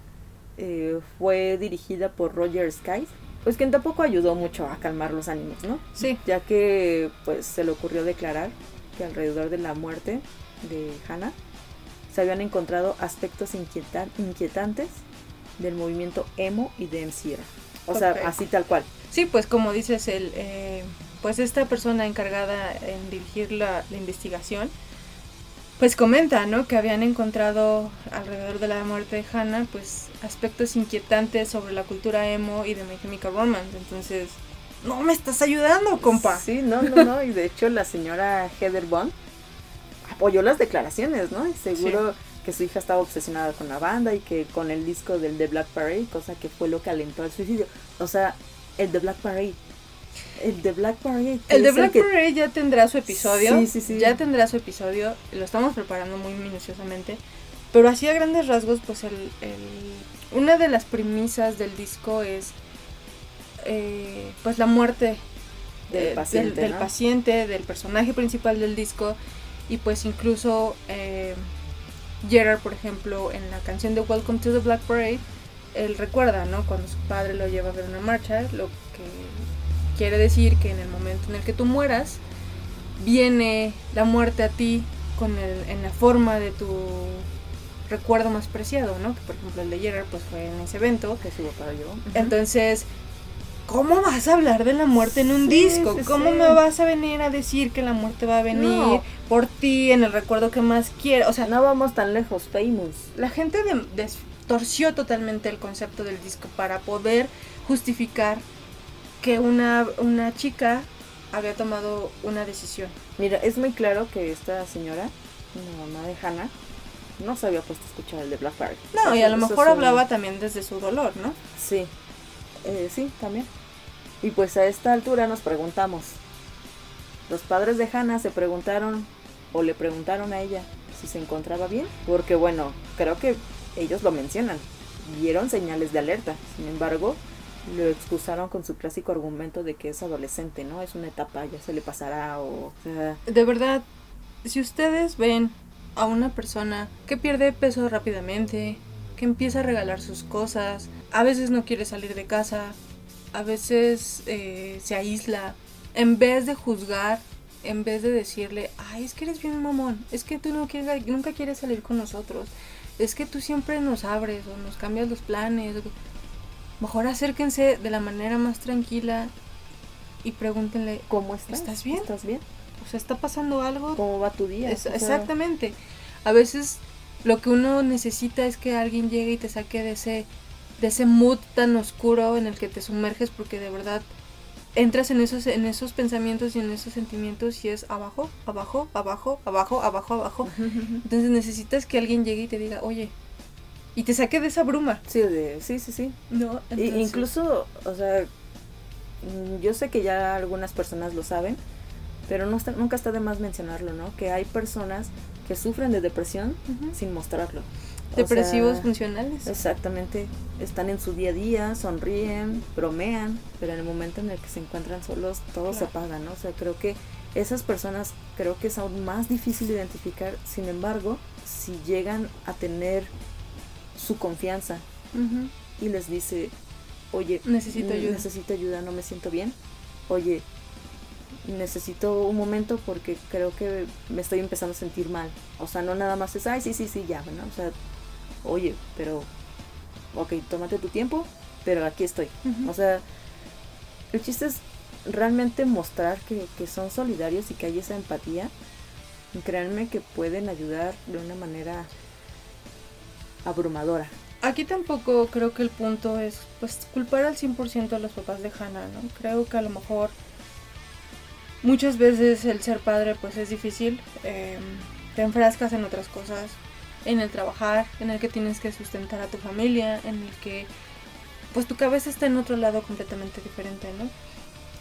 [0.58, 3.10] eh, fue dirigida por Roger Skies,
[3.44, 5.80] pues quien tampoco ayudó mucho a calmar los ánimos, ¿no?
[5.94, 8.50] Sí, Ya que pues se le ocurrió declarar
[8.98, 10.20] que alrededor de la muerte
[10.70, 11.32] de Hannah
[12.14, 14.88] se habían encontrado aspectos inquietan- inquietantes
[15.60, 17.40] del movimiento emo y de MCR.
[17.88, 18.84] O sea, así tal cual.
[19.12, 20.84] sí, pues como dices, el, eh,
[21.22, 24.70] pues esta persona encargada en dirigir la, la investigación,
[25.84, 26.66] pues comenta, ¿no?
[26.66, 32.26] Que habían encontrado alrededor de la muerte de Hannah, pues aspectos inquietantes sobre la cultura
[32.30, 33.78] emo y de My Chemical Romance.
[33.78, 34.30] Entonces,
[34.86, 36.40] no me estás ayudando, compa.
[36.40, 37.22] Sí, no, no, no.
[37.22, 39.12] Y de hecho la señora Heather Bond
[40.10, 41.46] apoyó las declaraciones, ¿no?
[41.50, 42.16] Y seguro
[42.46, 45.48] que su hija estaba obsesionada con la banda y que con el disco del The
[45.48, 47.68] Black Parade, cosa que fue lo que alentó al suicidio.
[48.00, 48.36] O sea,
[48.78, 49.54] el The Black Parade.
[50.44, 51.40] El The Black Parade.
[51.50, 53.58] El de Black Parade ya tendrá su episodio.
[53.60, 54.00] Sí, sí, sí.
[54.00, 55.14] Ya tendrá su episodio.
[55.32, 57.18] Lo estamos preparando muy minuciosamente.
[57.72, 62.52] Pero así a grandes rasgos, pues el, el- una de las premisas del disco es
[63.66, 65.16] eh, pues la muerte
[65.92, 66.80] Del eh, paciente, del, ¿no?
[66.80, 69.16] paciente, del personaje principal del disco.
[69.70, 71.36] Y pues incluso eh,
[72.30, 75.20] Gerard, por ejemplo, en la canción de Welcome to the Black Parade,
[75.76, 76.66] él recuerda, ¿no?
[76.66, 79.04] Cuando su padre lo lleva a ver una marcha, lo que
[79.98, 82.18] quiere decir que en el momento en el que tú mueras,
[83.06, 84.84] viene la muerte a ti
[85.20, 86.68] con el, en la forma de tu
[87.90, 89.14] recuerdo más preciado, ¿no?
[89.14, 91.18] Que por ejemplo el de Gerard pues fue en ese evento.
[91.22, 91.94] que su papá yo.
[92.20, 92.86] Entonces,
[93.68, 95.96] ¿cómo vas a hablar de la muerte en un Sí, disco?
[95.98, 96.38] sí, ¿Cómo sí.
[96.38, 99.04] me vas a venir a decir que la muerte va a venir No.
[99.30, 101.30] por ti en el recuerdo que más quiero?
[101.30, 102.96] O sea, no vamos tan lejos, famous.
[103.18, 107.28] la gente de- distorsió totalmente el concepto del disco para poder
[107.68, 108.38] justificar
[109.24, 110.82] que una, una chica
[111.32, 112.90] había tomado una decisión.
[113.18, 115.06] Mira, es muy claro que esta señora,
[115.56, 116.50] la mamá de Hannah,
[117.26, 118.78] no se había puesto a escuchar el de Black Parade.
[118.94, 121.34] No, y a lo mejor es un- hablaba también desde su dolor, ¿no?
[121.60, 121.88] Sí,
[122.66, 123.46] eh, sí, también.
[124.22, 126.04] Y pues a esta altura nos preguntamos,
[127.30, 129.06] los padres de Hannah se preguntaron
[129.54, 130.62] o le preguntaron a ella
[131.00, 133.36] si se encontraba bien, porque bueno, creo que
[133.76, 134.58] ellos lo mencionan,
[135.20, 137.16] vieron señales de alerta, sin embargo,
[137.76, 140.82] lo excusaron con su clásico argumento de que es adolescente, ¿no?
[140.82, 142.74] Es una etapa, ya se le pasará o...
[143.26, 143.82] De verdad,
[144.46, 145.50] si ustedes ven
[145.96, 148.78] a una persona que pierde peso rápidamente,
[149.16, 152.74] que empieza a regalar sus cosas, a veces no quiere salir de casa,
[153.32, 155.56] a veces eh, se aísla,
[155.94, 157.20] en vez de juzgar,
[157.64, 161.06] en vez de decirle, ay, es que eres bien mamón, es que tú no quieres,
[161.08, 162.50] nunca quieres salir con nosotros,
[163.00, 165.76] es que tú siempre nos abres o nos cambias los planes.
[166.84, 169.28] Mejor acérquense de la manera más tranquila
[170.26, 171.60] y pregúntenle, ¿Cómo estás?
[171.62, 172.00] ¿Estás bien?
[172.00, 172.40] ¿Estás bien?
[172.86, 173.96] o sea, ¿está pasando algo?
[173.96, 174.70] ¿Cómo va tu día?
[174.70, 175.74] Es- O sea, exactamente.
[176.26, 176.80] A veces
[177.24, 180.26] lo que uno necesita es que alguien llegue y te saque de ese,
[180.82, 184.02] de ese mood tan oscuro en el que te sumerges porque de verdad
[184.76, 189.40] entras en esos, en esos pensamientos y en esos sentimientos y es abajo, abajo, abajo,
[189.46, 190.50] abajo, abajo, abajo.
[190.58, 193.08] Entonces necesitas que alguien llegue y te diga, oye,
[193.96, 195.00] y te saque de esa bruma.
[195.08, 196.12] Sí, de- sí, sí, sí.
[196.30, 201.58] No, Y- incluso, o sea, mm, yo sé que ya algunas personas lo saben,
[202.30, 204.16] pero no está, nunca está de más mencionarlo, ¿no?
[204.16, 205.08] Que hay personas
[205.48, 206.56] que sufren de depresión
[206.94, 207.62] sin mostrarlo.
[208.14, 209.48] O depresivos sea, funcionales.
[209.48, 210.28] Exactamente.
[210.60, 214.48] Están en su día a día, sonríen, bromean, pero en el momento en el que
[214.48, 216.32] se encuentran solos, todo se apaga, ¿no?
[216.32, 216.96] O sea, creo que
[217.36, 220.36] esas personas creo que es aún más difícil de identificar.
[220.46, 223.04] Sin embargo, si llegan a tener
[224.06, 224.78] su confianza
[225.82, 226.50] y les dice,
[227.12, 228.12] oye, Necesito ne- ayuda.
[228.14, 229.54] necesito ayuda, no me siento bien.
[230.10, 230.42] Oye,
[231.48, 235.30] necesito un momento porque creo que me estoy empezando a sentir mal.
[235.60, 237.44] O sea, no nada más es, ay, sí, sí, sí, ya, ¿no?
[237.52, 237.72] O sea,
[238.44, 239.24] oye, pero,
[240.16, 241.26] ok, tómate tu tiempo,
[241.66, 242.28] pero aquí estoy.
[242.68, 243.00] O sea,
[244.14, 244.56] el chiste es
[245.06, 248.50] realmente mostrar que, que son solidarios y que hay esa empatía.
[249.34, 251.86] Y créanme que pueden ayudar de una manera
[253.46, 254.08] abrumadora.
[254.42, 258.52] Aquí tampoco creo que el punto es pues culpar al 100% a los papás de
[258.52, 259.02] Hannah, ¿no?
[259.18, 260.10] Creo que a lo mejor
[261.62, 264.60] muchas veces el ser padre pues es difícil, eh,
[265.16, 266.52] te enfrascas en otras cosas,
[267.06, 270.66] en el trabajar, en el que tienes que sustentar a tu familia, en el que
[271.54, 274.10] pues tu cabeza está en otro lado completamente diferente, ¿no?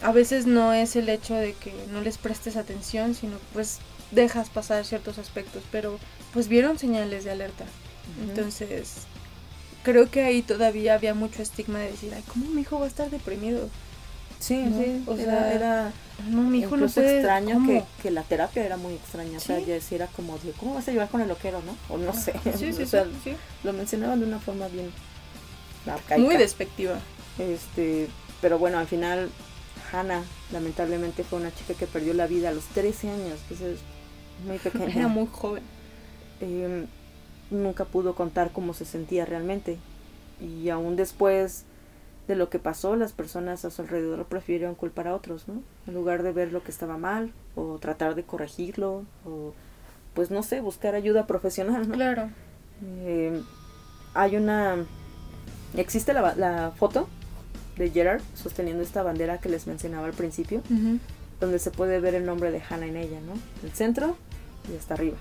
[0.05, 3.79] A veces no es el hecho de que no les prestes atención, sino pues
[4.11, 5.99] dejas pasar ciertos aspectos, pero
[6.33, 7.65] pues vieron señales de alerta.
[8.21, 8.93] Entonces,
[9.83, 12.87] creo que ahí todavía había mucho estigma de decir, ay, ¿cómo mi hijo va a
[12.87, 13.69] estar deprimido?
[14.39, 14.77] Sí, ¿no?
[14.77, 15.93] sí, O sea, era
[16.29, 17.17] No, mi hijo incluso no puede.
[17.19, 17.67] extraño ¿cómo?
[17.69, 19.37] que, que la terapia era muy extraña.
[19.37, 19.65] O sea, Sí.
[19.67, 21.77] ya decir, era como, de, ¿cómo vas a llevar con el loquero, no?
[21.93, 22.33] O no sé.
[22.57, 23.33] Sí, sí, o sea, sí, sí.
[23.63, 24.91] lo mencionaban de una forma bien
[25.85, 26.17] arcaica.
[26.21, 26.99] Muy despectiva.
[27.39, 28.09] Este,
[28.41, 29.29] pero bueno, al final,
[29.93, 33.67] Hannah, lamentablemente, fue una chica que perdió la vida a los 13 años, que eso
[33.67, 33.79] es
[34.45, 34.93] muy pequeña.
[34.93, 35.63] Era muy joven.
[36.41, 36.85] eh,
[37.53, 39.77] nunca pudo contar cómo se sentía realmente.
[40.41, 41.65] Y aún después
[42.27, 45.61] de lo que pasó, las personas a su alrededor prefirieron culpar a otros, ¿no?
[45.87, 49.53] En lugar de ver lo que estaba mal o tratar de corregirlo o
[50.13, 51.95] pues no sé, buscar ayuda profesional, ¿no?
[51.95, 52.29] Claro.
[53.01, 53.41] Eh,
[54.13, 54.77] hay una...
[55.75, 57.07] Existe la, la foto
[57.77, 60.61] de Gerard sosteniendo esta bandera que les mencionaba al principio,
[61.39, 63.33] donde se puede ver el nombre de Hannah en ella, ¿no?
[63.63, 64.15] El centro
[64.71, 65.17] y hasta arriba.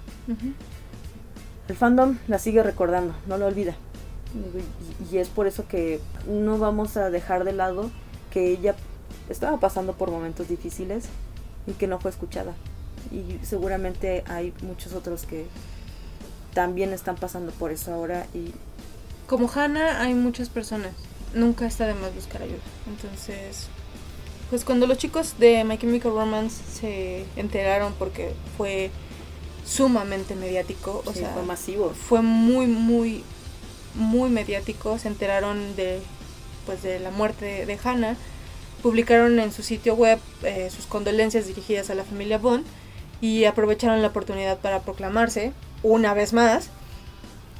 [1.68, 3.74] El fandom la sigue recordando, no lo olvida.
[5.10, 7.90] Y, es por eso que no vamos a dejar de lado
[8.30, 8.74] que ella
[9.28, 11.04] estaba pasando por momentos difíciles
[11.66, 12.54] y que no fue escuchada.
[13.10, 15.46] Y seguramente hay muchos otros que
[16.54, 18.52] también están pasando por eso ahora y
[19.26, 20.92] como Hannah hay muchas personas.
[21.34, 22.58] Nunca está de más buscar ayuda.
[22.86, 23.68] Entonces,
[24.50, 28.90] pues cuando los chicos de My Chemical Romance se enteraron porque fue
[29.64, 31.90] sumamente mediático, o sea, fue masivo.
[31.90, 33.24] Fue muy muy
[33.94, 36.00] muy mediático, se enteraron de
[36.66, 38.16] pues de la muerte de, Hannah,
[38.82, 42.64] publicaron en su sitio web eh, sus condolencias dirigidas a la familia Bond
[43.20, 45.52] y aprovecharon la oportunidad para proclamarse
[45.82, 46.70] una vez más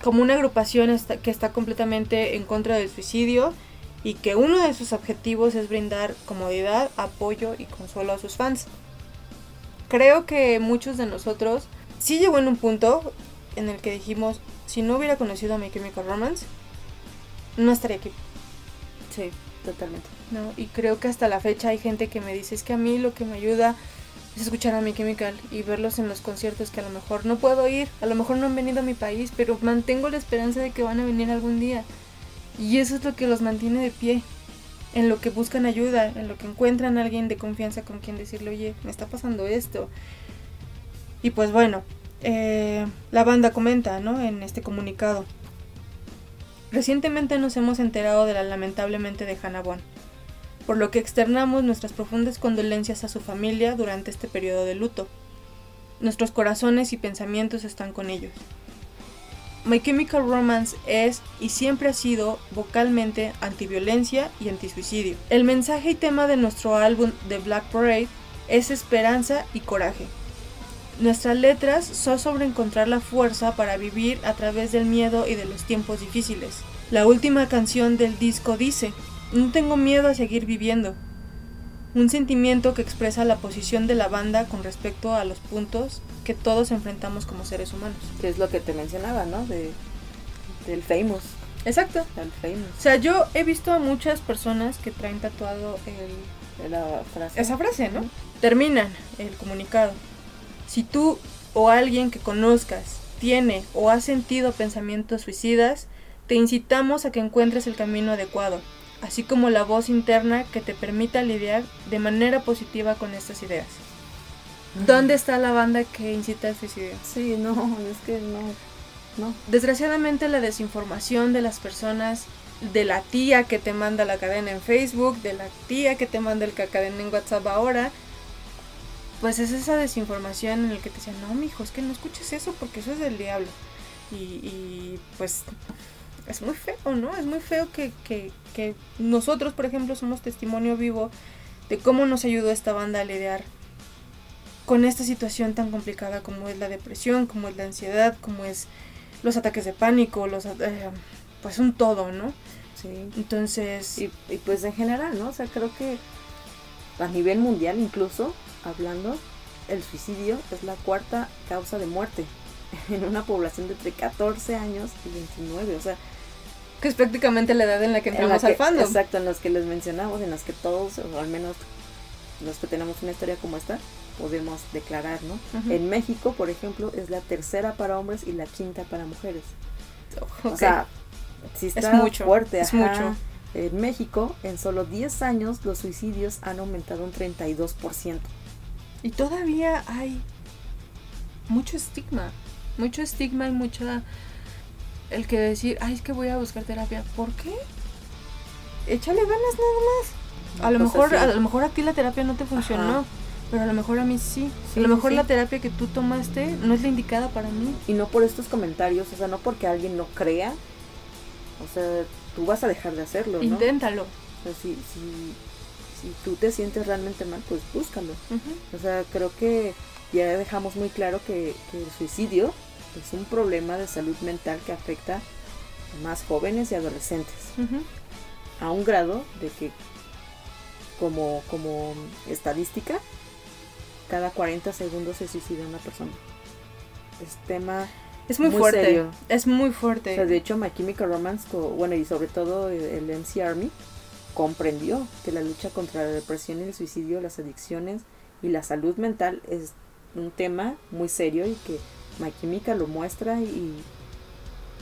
[0.02, 3.54] como una agrupación que está completamente en contra del suicidio
[4.04, 8.66] y que uno de sus objetivos es brindar comodidad, apoyo y consuelo a sus fans.
[9.88, 11.68] Creo que muchos de nosotros
[12.02, 13.12] sí llegó en un punto
[13.56, 16.46] en el que dijimos, si no hubiera conocido a My Chemical Romance,
[17.56, 18.10] no estaría aquí.
[19.14, 19.30] Sí,
[19.64, 20.08] totalmente.
[20.30, 22.78] No, y creo que hasta la fecha hay gente que me dice, es que a
[22.78, 23.76] mí lo que me ayuda
[24.34, 27.36] es escuchar a mi Chemical y verlos en los conciertos que a lo mejor no
[27.36, 30.60] puedo ir, a lo mejor no han venido a mi país, pero mantengo la esperanza
[30.60, 31.84] de que van a venir algún día.
[32.58, 34.22] Y eso es lo que los mantiene de pie,
[34.94, 38.16] en lo que buscan ayuda, en lo que encuentran a alguien de confianza con quien
[38.16, 39.88] decirle, oye, me está pasando esto.
[41.22, 41.82] Y pues bueno,
[42.22, 44.20] eh, la banda comenta, ¿no?
[44.20, 45.24] En este comunicado.
[46.70, 49.82] Recientemente nos hemos enterado de la lamentablemente de Hannah Bond
[50.66, 55.08] por lo que externamos nuestras profundas condolencias a su familia durante este periodo de luto.
[56.00, 58.32] Nuestros corazones y pensamientos están con ellos.
[59.64, 65.16] My Chemical Romance es y siempre ha sido vocalmente antiviolencia y antisuicidio.
[65.30, 68.08] El mensaje y tema de nuestro álbum The Black Parade
[68.48, 70.06] es esperanza y coraje.
[71.00, 75.44] Nuestras letras son sobre encontrar la fuerza para vivir a través del miedo y de
[75.44, 76.58] los tiempos difíciles.
[76.90, 78.92] La última canción del disco dice,
[79.32, 80.94] no tengo miedo a seguir viviendo.
[81.94, 86.34] Un sentimiento que expresa la posición de la banda con respecto a los puntos que
[86.34, 87.96] todos enfrentamos como seres humanos.
[88.20, 89.44] Que es lo que te mencionaba, ¿no?
[89.46, 89.72] De,
[90.66, 91.22] del famous.
[91.64, 92.04] Exacto.
[92.16, 92.70] El famous.
[92.78, 97.40] O sea, yo he visto a muchas personas que traen tatuado el, la frase.
[97.40, 98.04] esa frase, ¿no?
[98.40, 98.88] Terminan
[99.18, 99.92] el comunicado.
[100.72, 101.18] Si tú
[101.54, 105.86] o alguien que conozcas tiene o ha sentido pensamientos suicidas,
[106.26, 108.60] te incitamos a que encuentres el camino adecuado
[109.02, 113.66] así como la voz interna que te permita lidiar de manera positiva con estas ideas.
[114.86, 116.92] ¿Dónde está la banda que incita al suicidio?
[117.04, 117.52] Sí, no,
[117.90, 118.40] es que no,
[119.18, 119.34] no.
[119.48, 122.24] Desgraciadamente la desinformación de las personas,
[122.72, 126.20] de la tía que te manda la cadena en Facebook, de la tía que te
[126.20, 127.90] manda el cadena en WhatsApp ahora,
[129.22, 132.32] pues es esa desinformación en el que te dicen, no, mijo, es que no escuches
[132.32, 133.46] eso porque eso es del diablo.
[134.10, 135.44] Y, y pues
[136.26, 137.16] es muy feo, ¿no?
[137.16, 141.10] Es muy feo que, que, que nosotros, por ejemplo, somos testimonio vivo
[141.68, 143.44] de cómo nos ayudó esta banda a lidiar
[144.66, 148.66] con esta situación tan complicada como es la depresión, como es la ansiedad, como es
[149.22, 150.90] los ataques de pánico, los eh,
[151.42, 152.32] pues un todo, ¿no?
[152.74, 152.88] Sí.
[153.16, 155.28] Entonces, y, y, pues en general, ¿no?
[155.28, 155.96] O sea, creo que
[156.98, 158.34] a nivel mundial incluso,
[158.64, 159.16] hablando,
[159.68, 162.24] el suicidio es la cuarta causa de muerte
[162.90, 165.96] en una población de entre 14 años y 29, o sea,
[166.80, 168.84] que es prácticamente la edad en la que entramos al fandom.
[168.84, 171.56] Exacto, en los que les mencionamos, en los que todos, o al menos
[172.44, 173.78] los que tenemos una historia como esta,
[174.18, 175.38] podemos declarar, ¿no?
[175.72, 179.44] En México, por ejemplo, es la tercera para hombres y la quinta para mujeres.
[180.42, 180.86] O sea,
[181.54, 182.60] si está es mucho, fuerte.
[182.60, 183.14] Es mucho.
[183.54, 188.18] En México, en solo 10 años, los suicidios han aumentado un 32%.
[189.02, 190.20] Y todavía hay
[191.48, 192.30] mucho estigma,
[192.78, 194.02] mucho estigma y mucha
[195.10, 197.04] el que decir, ay, es que voy a buscar terapia.
[197.16, 197.54] ¿Por qué?
[198.86, 200.66] Échale ganas nada más.
[200.66, 203.04] a lo pues mejor, a lo mejor a ti la terapia no te funcionó.
[203.50, 204.50] Pero a lo mejor a mí sí.
[204.74, 207.74] a lo mejor la terapia que tú tomaste no es la indicada para mí.
[207.86, 210.54] Y no por estos comentarios, o sea, no porque alguien no crea.
[211.62, 213.38] O sea, tú vas a dejar de hacerlo.
[213.38, 213.44] ¿no?
[213.44, 214.04] Inténtalo.
[214.04, 215.34] O sea, si, si,
[216.02, 218.12] si tú te sientes realmente mal, pues búscalo.
[218.74, 219.72] O sea, creo que
[220.12, 222.52] ya dejamos muy claro que, que el suicidio
[223.00, 227.34] es un problema de salud mental que afecta a más jóvenes y adolescentes.
[228.60, 229.70] A un grado de que,
[230.98, 231.94] como, como
[232.28, 232.98] estadística,
[234.08, 236.12] cada 40 segundos se suicida una persona.
[237.22, 237.88] Es tema
[238.28, 239.04] es muy, fuerte.
[239.28, 240.24] Es muy fuerte.
[240.24, 243.70] de hecho, My Chemical Romance, bueno, y sobre todo el MC Army,
[244.34, 248.02] comprendió que la lucha contra la depresión y el suicidio, las adicciones
[248.42, 249.72] y la salud mental es
[250.14, 251.78] un tema muy serio y que
[252.18, 253.74] My Chemical lo muestra y,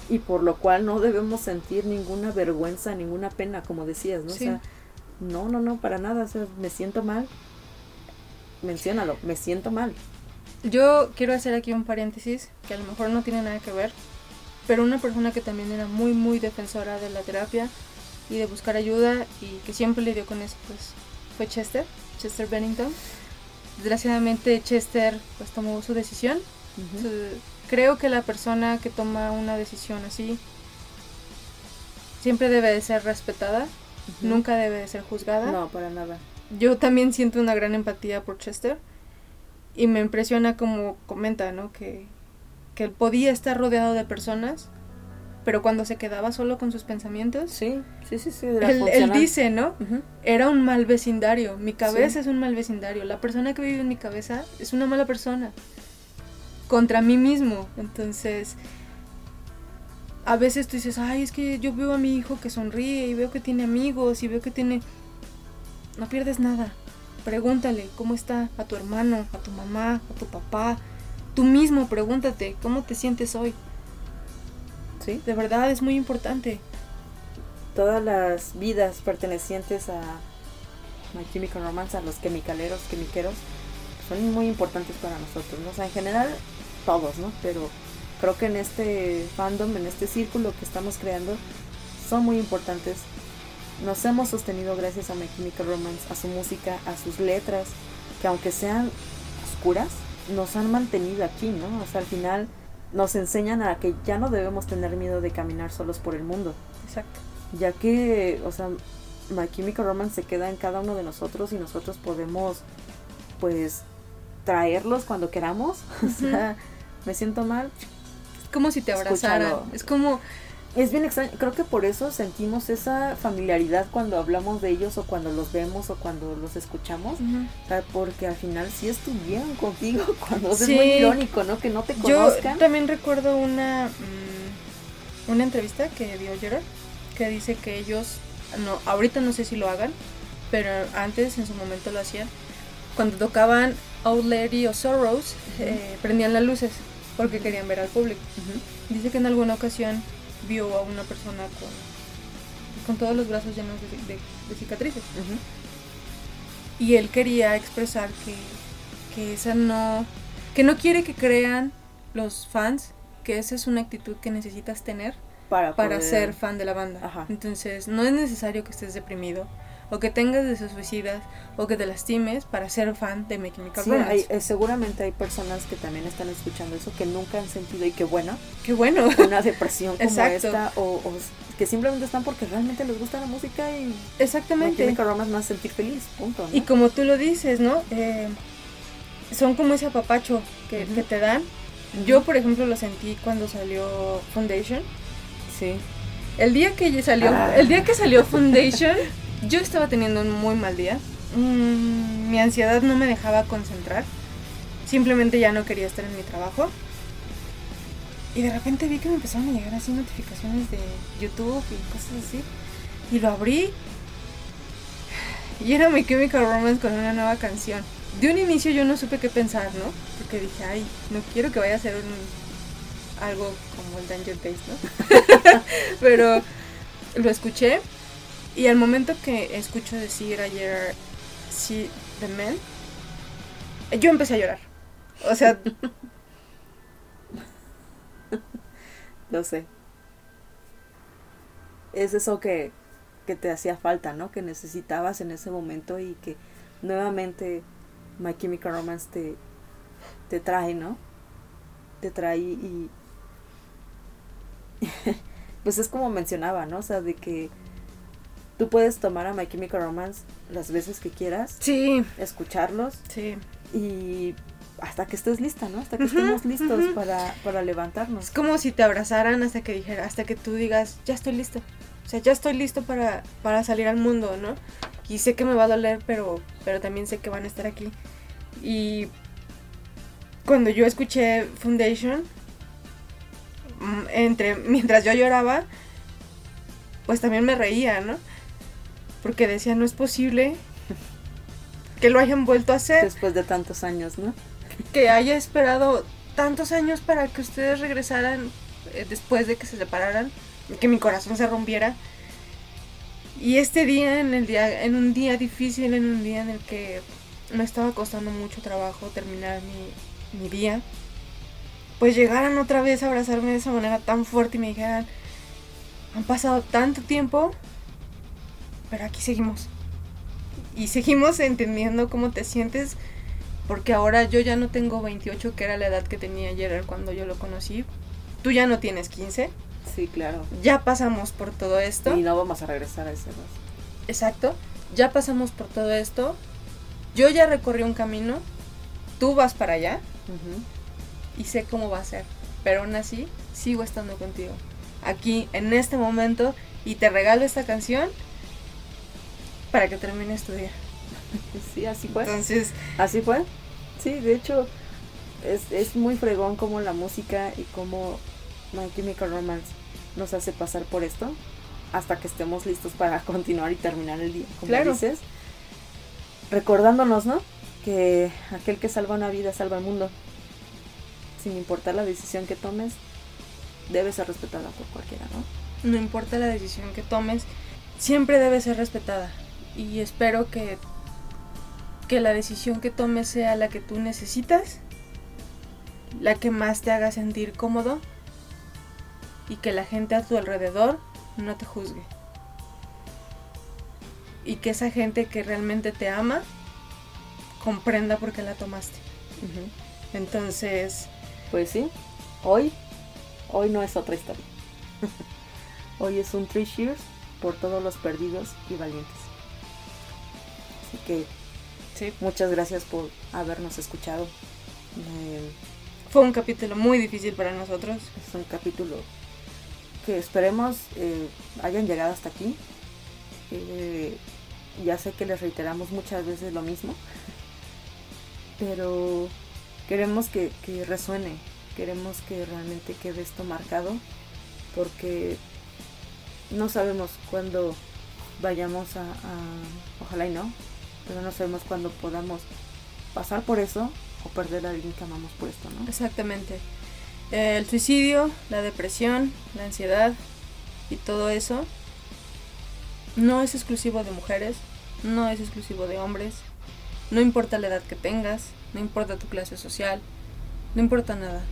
[0.09, 4.31] y por lo cual no debemos sentir ninguna vergüenza, ninguna pena, como decías, ¿no?
[4.31, 4.45] Sí.
[4.45, 4.61] O sea,
[5.21, 7.29] no, no, no, para nada, o sea, me siento mal.
[8.63, 9.95] Menciónalo, me siento mal.
[10.63, 13.93] Yo quiero hacer aquí un paréntesis que a lo mejor no tiene nada que ver,
[14.67, 17.69] pero una persona que también era muy, muy defensora de la terapia
[18.31, 20.93] y de buscar ayuda y que siempre lidió con eso, pues
[21.37, 21.85] fue Chester,
[22.19, 22.93] Chester Bennington.
[23.79, 26.39] Desgraciadamente Chester pues tomó su decisión.
[27.69, 30.39] Creo que la persona que toma una decisión así
[32.23, 33.67] siempre debe de ser respetada,
[34.21, 35.51] nunca debe de ser juzgada.
[35.51, 36.19] No, para nada.
[36.59, 38.79] Yo también siento una gran empatía por Chester
[39.75, 41.73] y me impresiona como comenta, ¿no?
[41.73, 42.07] Que,
[42.75, 44.69] que él podía estar rodeado de personas,
[45.45, 48.47] pero cuando se quedaba solo con sus pensamientos, Sí, sí, sí, sí.
[48.47, 49.75] él, él dice, ¿no?
[50.23, 52.19] Era un mal vecindario, mi cabeza Sí.
[52.21, 55.51] es un mal vecindario, la persona que vive en mi cabeza es una mala persona
[56.69, 58.57] contra mí mismo, entonces
[60.27, 63.15] a veces tú dices, ay, es que yo veo a mi hijo que sonríe y
[63.15, 64.81] veo que tiene amigos y veo que tiene...
[65.99, 66.73] No pierdes nada.
[67.25, 70.77] Pregúntale cómo está a tu hermano, a tu mamá, a tu papá.
[71.35, 73.55] Tú mismo pregúntate cómo te sientes hoy.
[75.05, 75.21] Sí.
[75.25, 76.61] De verdad es muy importante.
[77.75, 80.01] Todas las vidas pertenecientes a
[81.15, 83.35] My Chemical Romance, a los quimicaleros, quimiqueros,
[84.09, 85.85] son muy importantes para nosotros, ¿no?
[85.85, 86.29] En general,
[86.85, 87.33] todos, ¿no?
[87.43, 87.69] Pero
[88.21, 91.37] creo que en este fandom, en este círculo que estamos creando,
[92.09, 92.99] son muy importantes.
[93.85, 97.69] Nos hemos sostenido gracias a My Chemical Romance, a su música, a sus letras,
[98.21, 98.91] que aunque sean
[99.49, 99.89] oscuras,
[100.35, 101.83] nos han mantenido aquí, ¿no?
[101.83, 102.49] O sea, al final
[102.93, 106.55] nos enseñan a que ya no debemos tener miedo de caminar solos por el mundo
[106.87, 107.21] Exacto.
[107.59, 108.69] ya que, o sea,
[109.31, 112.63] My Chemical Romance se queda en cada uno de nosotros y nosotros podemos,
[113.39, 113.83] pues,
[114.45, 115.79] traerlos cuando queramos.
[116.05, 116.57] O sea,
[117.07, 117.71] me siento mal.
[118.43, 119.43] Es como si te abrazaran.
[119.43, 119.75] Escúchalo.
[119.75, 120.21] Es como...
[120.77, 125.03] Es bien extraño, creo que por eso sentimos esa familiaridad cuando hablamos de ellos o
[125.03, 127.19] cuando los vemos o cuando los escuchamos.
[127.93, 130.63] Porque al final sí estuvieron contigo cuando Sí.
[130.73, 131.59] es muy irónico, ¿no?
[131.59, 132.59] Que no te Yo conozcan.
[132.59, 136.63] también recuerdo una, mm, una entrevista que dio Gerard
[137.17, 138.19] que dice que ellos,
[138.65, 139.91] no, ahorita no sé si lo hagan,
[140.53, 142.29] pero antes en su momento lo hacían.
[142.97, 146.71] Cuando tocaban Old Lady o Sorrows, eh, prendían las luces
[147.17, 148.21] porque querían ver al público.
[148.89, 150.03] Dice que en alguna ocasión
[150.49, 151.69] vio a una persona con,
[152.87, 155.03] con todos los brazos llenos de, de- de cicatrices.
[156.79, 158.35] Y él quería expresar que,
[159.15, 160.07] que esa no.
[160.55, 161.73] que no quiere que crean
[162.15, 162.93] los fans
[163.25, 165.15] que esa es una actitud que necesitas tener
[165.51, 167.01] Para, para poder- ser fan de la banda.
[167.05, 167.27] Ajá.
[167.29, 169.47] Entonces, no es necesario que estés deprimido,
[169.91, 171.23] o que tengas deseos suicidas,
[171.57, 174.13] o que te lastimes para ser fan de My Chemical Sí, Romance.
[174.13, 177.91] hay- eh, seguramente hay personas que también están escuchando eso que nunca han sentido y
[177.91, 179.09] qué bueno Qué bueno.
[179.19, 180.47] una depresión como Exacto.
[180.49, 181.01] esta o,
[181.59, 184.85] que simplemente están porque realmente les gusta la música y My Exactamente.
[184.85, 186.47] Chemical Romance más sentir feliz, punto.
[186.51, 186.57] ¿no?
[186.57, 187.83] Y como tú lo dices, ¿no?
[187.91, 188.29] Eh,
[189.37, 191.43] son como ese apapacho que, que te dan.
[192.07, 194.81] Yo, por ejemplo, lo sentí cuando salió Foundation.
[195.59, 195.75] sí,
[196.39, 197.55] El día que salió, Ah.
[197.57, 198.97] el día que salió Foundation,
[199.49, 200.99] yo estaba teniendo un muy mal día.
[201.37, 204.05] Mm, mi ansiedad no me dejaba concentrar.
[204.87, 206.69] Simplemente ya no quería estar en mi trabajo.
[208.35, 210.79] Y de repente vi que me empezaron a llegar así notificaciones de
[211.21, 212.43] YouTube y cosas así.
[213.13, 213.71] Y lo abrí.
[215.63, 217.83] Y era mi Chemical Romance con una nueva canción.
[218.19, 219.93] De un inicio yo no supe qué pensar, ¿no?
[220.17, 224.57] Porque dije, ay, no quiero que vaya a ser un, algo como el Danger Days,
[224.67, 225.63] ¿no?
[226.01, 226.43] Pero
[227.17, 227.81] lo escuché
[228.57, 230.95] y al momento que escucho decir ayer
[231.51, 231.91] See
[232.21, 232.57] the Man,
[233.99, 234.59] yo empecé a llorar.
[235.31, 235.59] O sea,
[239.31, 239.67] lo sé.
[241.93, 242.73] Es eso que,
[243.27, 244.31] que te hacía falta, ¿no?
[244.31, 246.37] Que necesitabas en ese momento y que
[246.83, 247.63] nuevamente
[248.19, 249.37] My Chemical Romance te,
[250.29, 250.97] te trae, ¿no?
[252.01, 252.91] Te trae y...
[255.65, 256.79] pues es como mencionaba, ¿no?
[256.79, 257.51] O sea, de que
[258.61, 260.21] tú puedes tomar a My Chemical Romance
[260.53, 263.39] las veces que quieras, sí, escucharlos sí.
[263.73, 264.35] y
[264.83, 265.79] hasta que estés lista, ¿no?
[265.79, 268.31] Hasta que estemos listos para, para Es levantarnos.
[268.31, 271.61] como si te abrazaran hasta que dijera, hasta que tú digas, ya estoy listo.
[272.05, 274.55] O sea, ya estoy listo para, para salir al mundo, ¿no?
[275.09, 277.67] Y sé que me va a doler, pero, pero también sé que van a estar
[277.67, 277.91] aquí.
[278.63, 279.09] Y
[280.45, 282.25] cuando yo escuché Foundation,
[283.81, 285.65] mm, entre, mientras yo lloraba,
[287.07, 288.19] pues también me reía, ¿no?
[289.23, 290.57] Porque decía, no es posible
[292.01, 293.05] que lo hayan vuelto a hacer.
[293.05, 294.35] Después de tantos años, ¿no?
[294.93, 298.51] que haya esperado tantos años para que ustedes regresaran
[298.95, 300.31] eh, después de que se separaran,
[300.81, 301.95] que mi corazón se rompiera.
[303.41, 306.59] Y este día, en el día, en un día difícil, en un día en el
[306.61, 307.01] que
[307.55, 310.83] me estaba costando mucho trabajo terminar mi, mi día,
[311.99, 315.07] pues llegaran otra vez a abrazarme de esa manera tan fuerte y me dijeran,
[316.15, 317.53] han pasado tanto tiempo,
[318.91, 319.69] pero aquí seguimos.
[320.77, 322.97] Y seguimos entendiendo cómo te sientes,
[323.69, 327.13] porque ahora yo ya no tengo 28, que era la edad que tenía ayer cuando
[327.13, 327.85] yo lo conocí.
[328.43, 329.51] Tú ya no tienes 15.
[329.95, 330.45] Sí, claro.
[330.63, 332.17] Ya pasamos por todo esto.
[332.17, 333.39] Y no vamos a regresar a ese edad.
[334.09, 334.55] Exacto.
[334.95, 336.37] Ya pasamos por todo esto.
[337.15, 338.39] Yo ya recorrí un camino.
[339.19, 340.01] Tú vas para allá.
[341.37, 342.25] Y sé cómo va a ser.
[342.65, 344.53] Pero aún así, sigo estando contigo.
[345.05, 346.55] Aquí, en este momento.
[346.85, 348.09] Y te regalo esta canción
[349.71, 350.71] para que termines tu día.
[351.75, 352.25] Sí, así fue.
[352.25, 353.45] Entonces, así fue.
[354.03, 354.67] Sí, de hecho,
[355.45, 358.19] es, es muy fregón como la música y como
[358.73, 359.67] My Chemical Romance
[360.17, 361.33] nos hace pasar por esto
[361.93, 364.93] hasta que estemos listos para continuar y terminar el día, como Claro.
[364.93, 365.19] dices.
[366.51, 367.41] Recordándonos, ¿no?
[367.85, 370.11] Que aquel que salva una vida salva el mundo.
[371.43, 372.93] Sin importar la decisión que tomes,
[373.91, 375.43] debe ser respetada por cualquiera, ¿no?
[375.91, 377.45] no importa la decisión que tomes,
[377.99, 379.33] siempre debe ser respetada.
[379.77, 380.79] Y espero que,
[382.09, 384.79] que la decisión que tomes sea la que tú necesitas,
[386.21, 388.01] la que más te haga sentir cómodo
[389.49, 390.99] y que la gente a tu alrededor
[391.37, 392.03] no te juzgue.
[394.45, 396.43] Y que esa gente que realmente te ama
[397.63, 398.99] comprenda por qué la tomaste.
[400.13, 401.09] Entonces,
[401.51, 401.89] Pues sí,
[402.45, 402.73] hoy,
[403.49, 404.45] hoy no es otra historia.
[405.99, 407.01] hoy es un Three Cheers
[407.41, 409.20] por todos los perdidos y valientes.
[410.91, 411.25] Así que
[411.97, 414.25] sí, muchas gracias por habernos escuchado.
[414.25, 415.51] Eh,
[416.11, 417.97] fue un capítulo muy difícil para nosotros.
[417.97, 418.97] es un capítulo
[420.05, 421.29] que esperemos eh,
[421.63, 422.57] hayan llegado hasta aquí.
[423.53, 424.17] Eh,
[424.85, 426.95] ya sé que les reiteramos muchas veces lo mismo,
[428.59, 429.29] pero
[429.89, 431.37] queremos que, que resuene,
[431.77, 433.93] queremos que realmente quede esto marcado,
[434.75, 435.37] porque
[436.51, 437.75] no sabemos cuándo
[438.41, 440.53] vayamos a, a- ojalá y no,
[441.11, 442.41] pero no sabemos cuándo podamos
[443.15, 443.91] pasar por eso
[444.25, 445.89] o perder a alguien que amamos por esto, ¿no?
[445.89, 446.61] Exactamente.
[447.33, 450.13] El suicidio, la depresión, la ansiedad
[450.89, 451.65] y todo eso
[453.17, 454.55] no es exclusivo de mujeres,
[455.03, 456.35] no es exclusivo de hombres,
[457.11, 460.01] no importa la edad que tengas, no importa tu clase social,
[460.77, 461.43] no importa nada.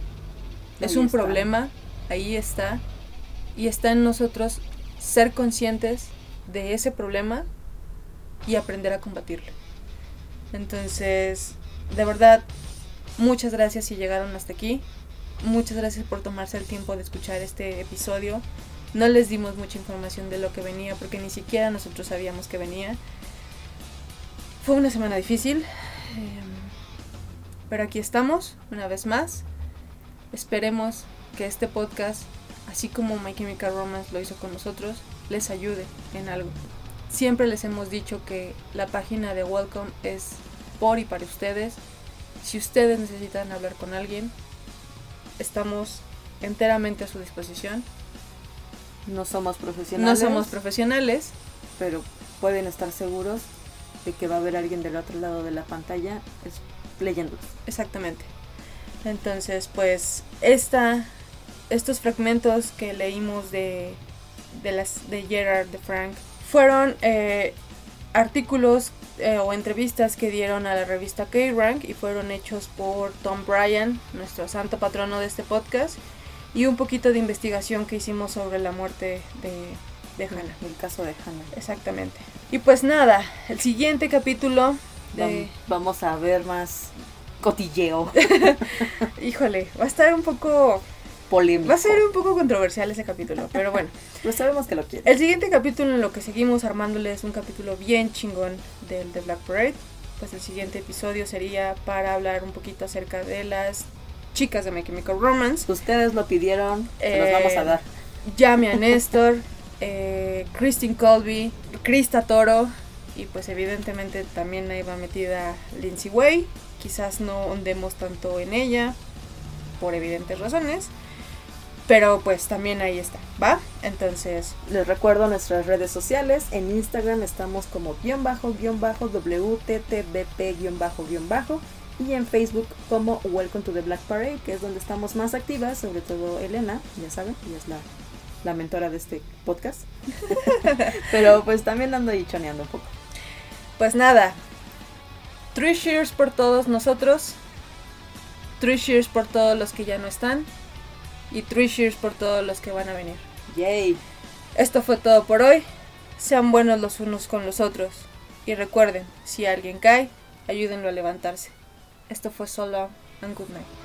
[0.78, 1.18] Es Ahí un está.
[1.18, 1.68] problema,
[2.10, 2.78] ahí está,
[3.56, 4.60] y está en nosotros
[5.01, 6.06] ser conscientes
[6.52, 7.44] de ese problema
[8.47, 9.52] y aprender a combatirlo.
[10.52, 11.52] Entonces,
[11.94, 12.43] de verdad,
[13.19, 14.81] muchas gracias si llegaron hasta aquí.
[15.44, 18.40] Muchas gracias por tomarse el tiempo de escuchar este episodio.
[18.94, 22.59] No les dimos mucha información de lo que venía porque ni siquiera nosotros sabíamos que
[22.59, 22.97] venía.
[24.65, 26.40] Fue una semana difícil, eh,
[27.69, 29.44] pero aquí estamos una vez más.
[30.32, 31.05] Esperemos
[31.36, 32.23] que este podcast,
[32.70, 34.98] así como My Chemical Romance lo hizo con nosotros,
[35.31, 35.85] les ayude
[36.15, 36.51] en algo.
[37.10, 40.30] Siempre les hemos dicho que la página de Welcome es
[40.78, 41.74] por y para ustedes.
[42.44, 44.30] Si ustedes necesitan hablar con alguien,
[45.39, 46.01] estamos
[46.43, 47.82] enteramente a su disposición.
[49.06, 50.18] No somos No profesionales.
[50.20, 51.30] somos profesionales,
[51.78, 52.02] pero
[52.40, 53.40] pueden estar seguros
[54.05, 56.55] de que va a haber alguien del otro lado de la pantalla es
[57.01, 57.44] leyéndolos.
[57.66, 58.24] exactamente.
[59.05, 61.06] Entonces, pues, esta,
[61.70, 63.94] estos fragmentos que leímos de,
[64.62, 66.14] de, las, de Gerard, de Frank,
[66.51, 67.55] fueron eh,
[68.12, 73.45] artículos eh, o entrevistas que dieron a la revista K-Rank y fueron hechos por Tom
[73.47, 75.97] Bryan, nuestro santo patrono de este podcast,
[76.55, 79.69] y un poquito de investigación que hicimos sobre la muerte de,
[80.16, 80.57] de Hannah.
[80.65, 81.45] El caso de Hannah.
[81.57, 82.16] Exactamente.
[82.51, 84.77] Y pues nada, el siguiente capítulo
[85.15, 85.43] de...
[85.45, 86.89] Vam- Vamos a ver más
[87.41, 88.11] cotilleo
[89.23, 90.83] Híjole, va a estar un poco...
[91.30, 91.68] polémico.
[91.68, 93.88] Va a ser un poco controversial ese capítulo, pero bueno.
[94.22, 95.06] Pues sabemos que lo quieren.
[95.06, 98.56] El siguiente capítulo en lo que seguimos armándole es un capítulo bien chingón
[98.88, 99.74] del The Black Parade.
[100.18, 103.84] Pues el siguiente episodio sería para hablar un poquito acerca de las
[104.34, 105.70] chicas de My Chemical Romance.
[105.70, 107.80] Ustedes lo pidieron, se los Eh, vamos a dar.
[108.36, 109.36] Llame a Néstor,
[109.80, 111.52] eh, Christine Colby,
[111.82, 112.68] Krista Toro
[113.16, 116.46] y pues evidentemente también ahí va metida Lindsay Way.
[116.82, 118.94] Quizás no ondemos tanto en ella
[119.80, 120.88] por evidentes razones,
[121.89, 123.59] pero pues también ahí está, ¿va?
[123.82, 126.44] Entonces, Les recuerdo nuestras redes sociales.
[126.52, 131.60] En Instagram estamos como guion bajo, guion bajo, WTTBP guion bajo, guion bajo.
[131.98, 135.78] y en Facebook como Welcome to the Black Parade, que es donde estamos más activas,
[135.78, 137.78] sobre todo Elena, ya saben, ella es la,
[138.44, 139.81] la mentora de este podcast.
[141.10, 142.85] Pero pues también ando ahí choneando un poco.
[143.78, 144.35] Pues nada,
[145.55, 147.32] three cheers por todos nosotros,
[148.60, 150.44] three cheers por todos los que ya no están
[151.30, 153.16] y three cheers por todos los que van a venir.
[153.56, 153.96] Yay.
[154.56, 155.62] Esto fue todo por hoy.
[156.18, 157.92] Sean buenos los unos con los otros.
[158.46, 160.09] Y recuerden, si alguien cae,
[160.48, 161.50] ayúdenlo a levantarse.
[162.09, 162.88] Esto fue solo
[163.22, 163.77] and good night.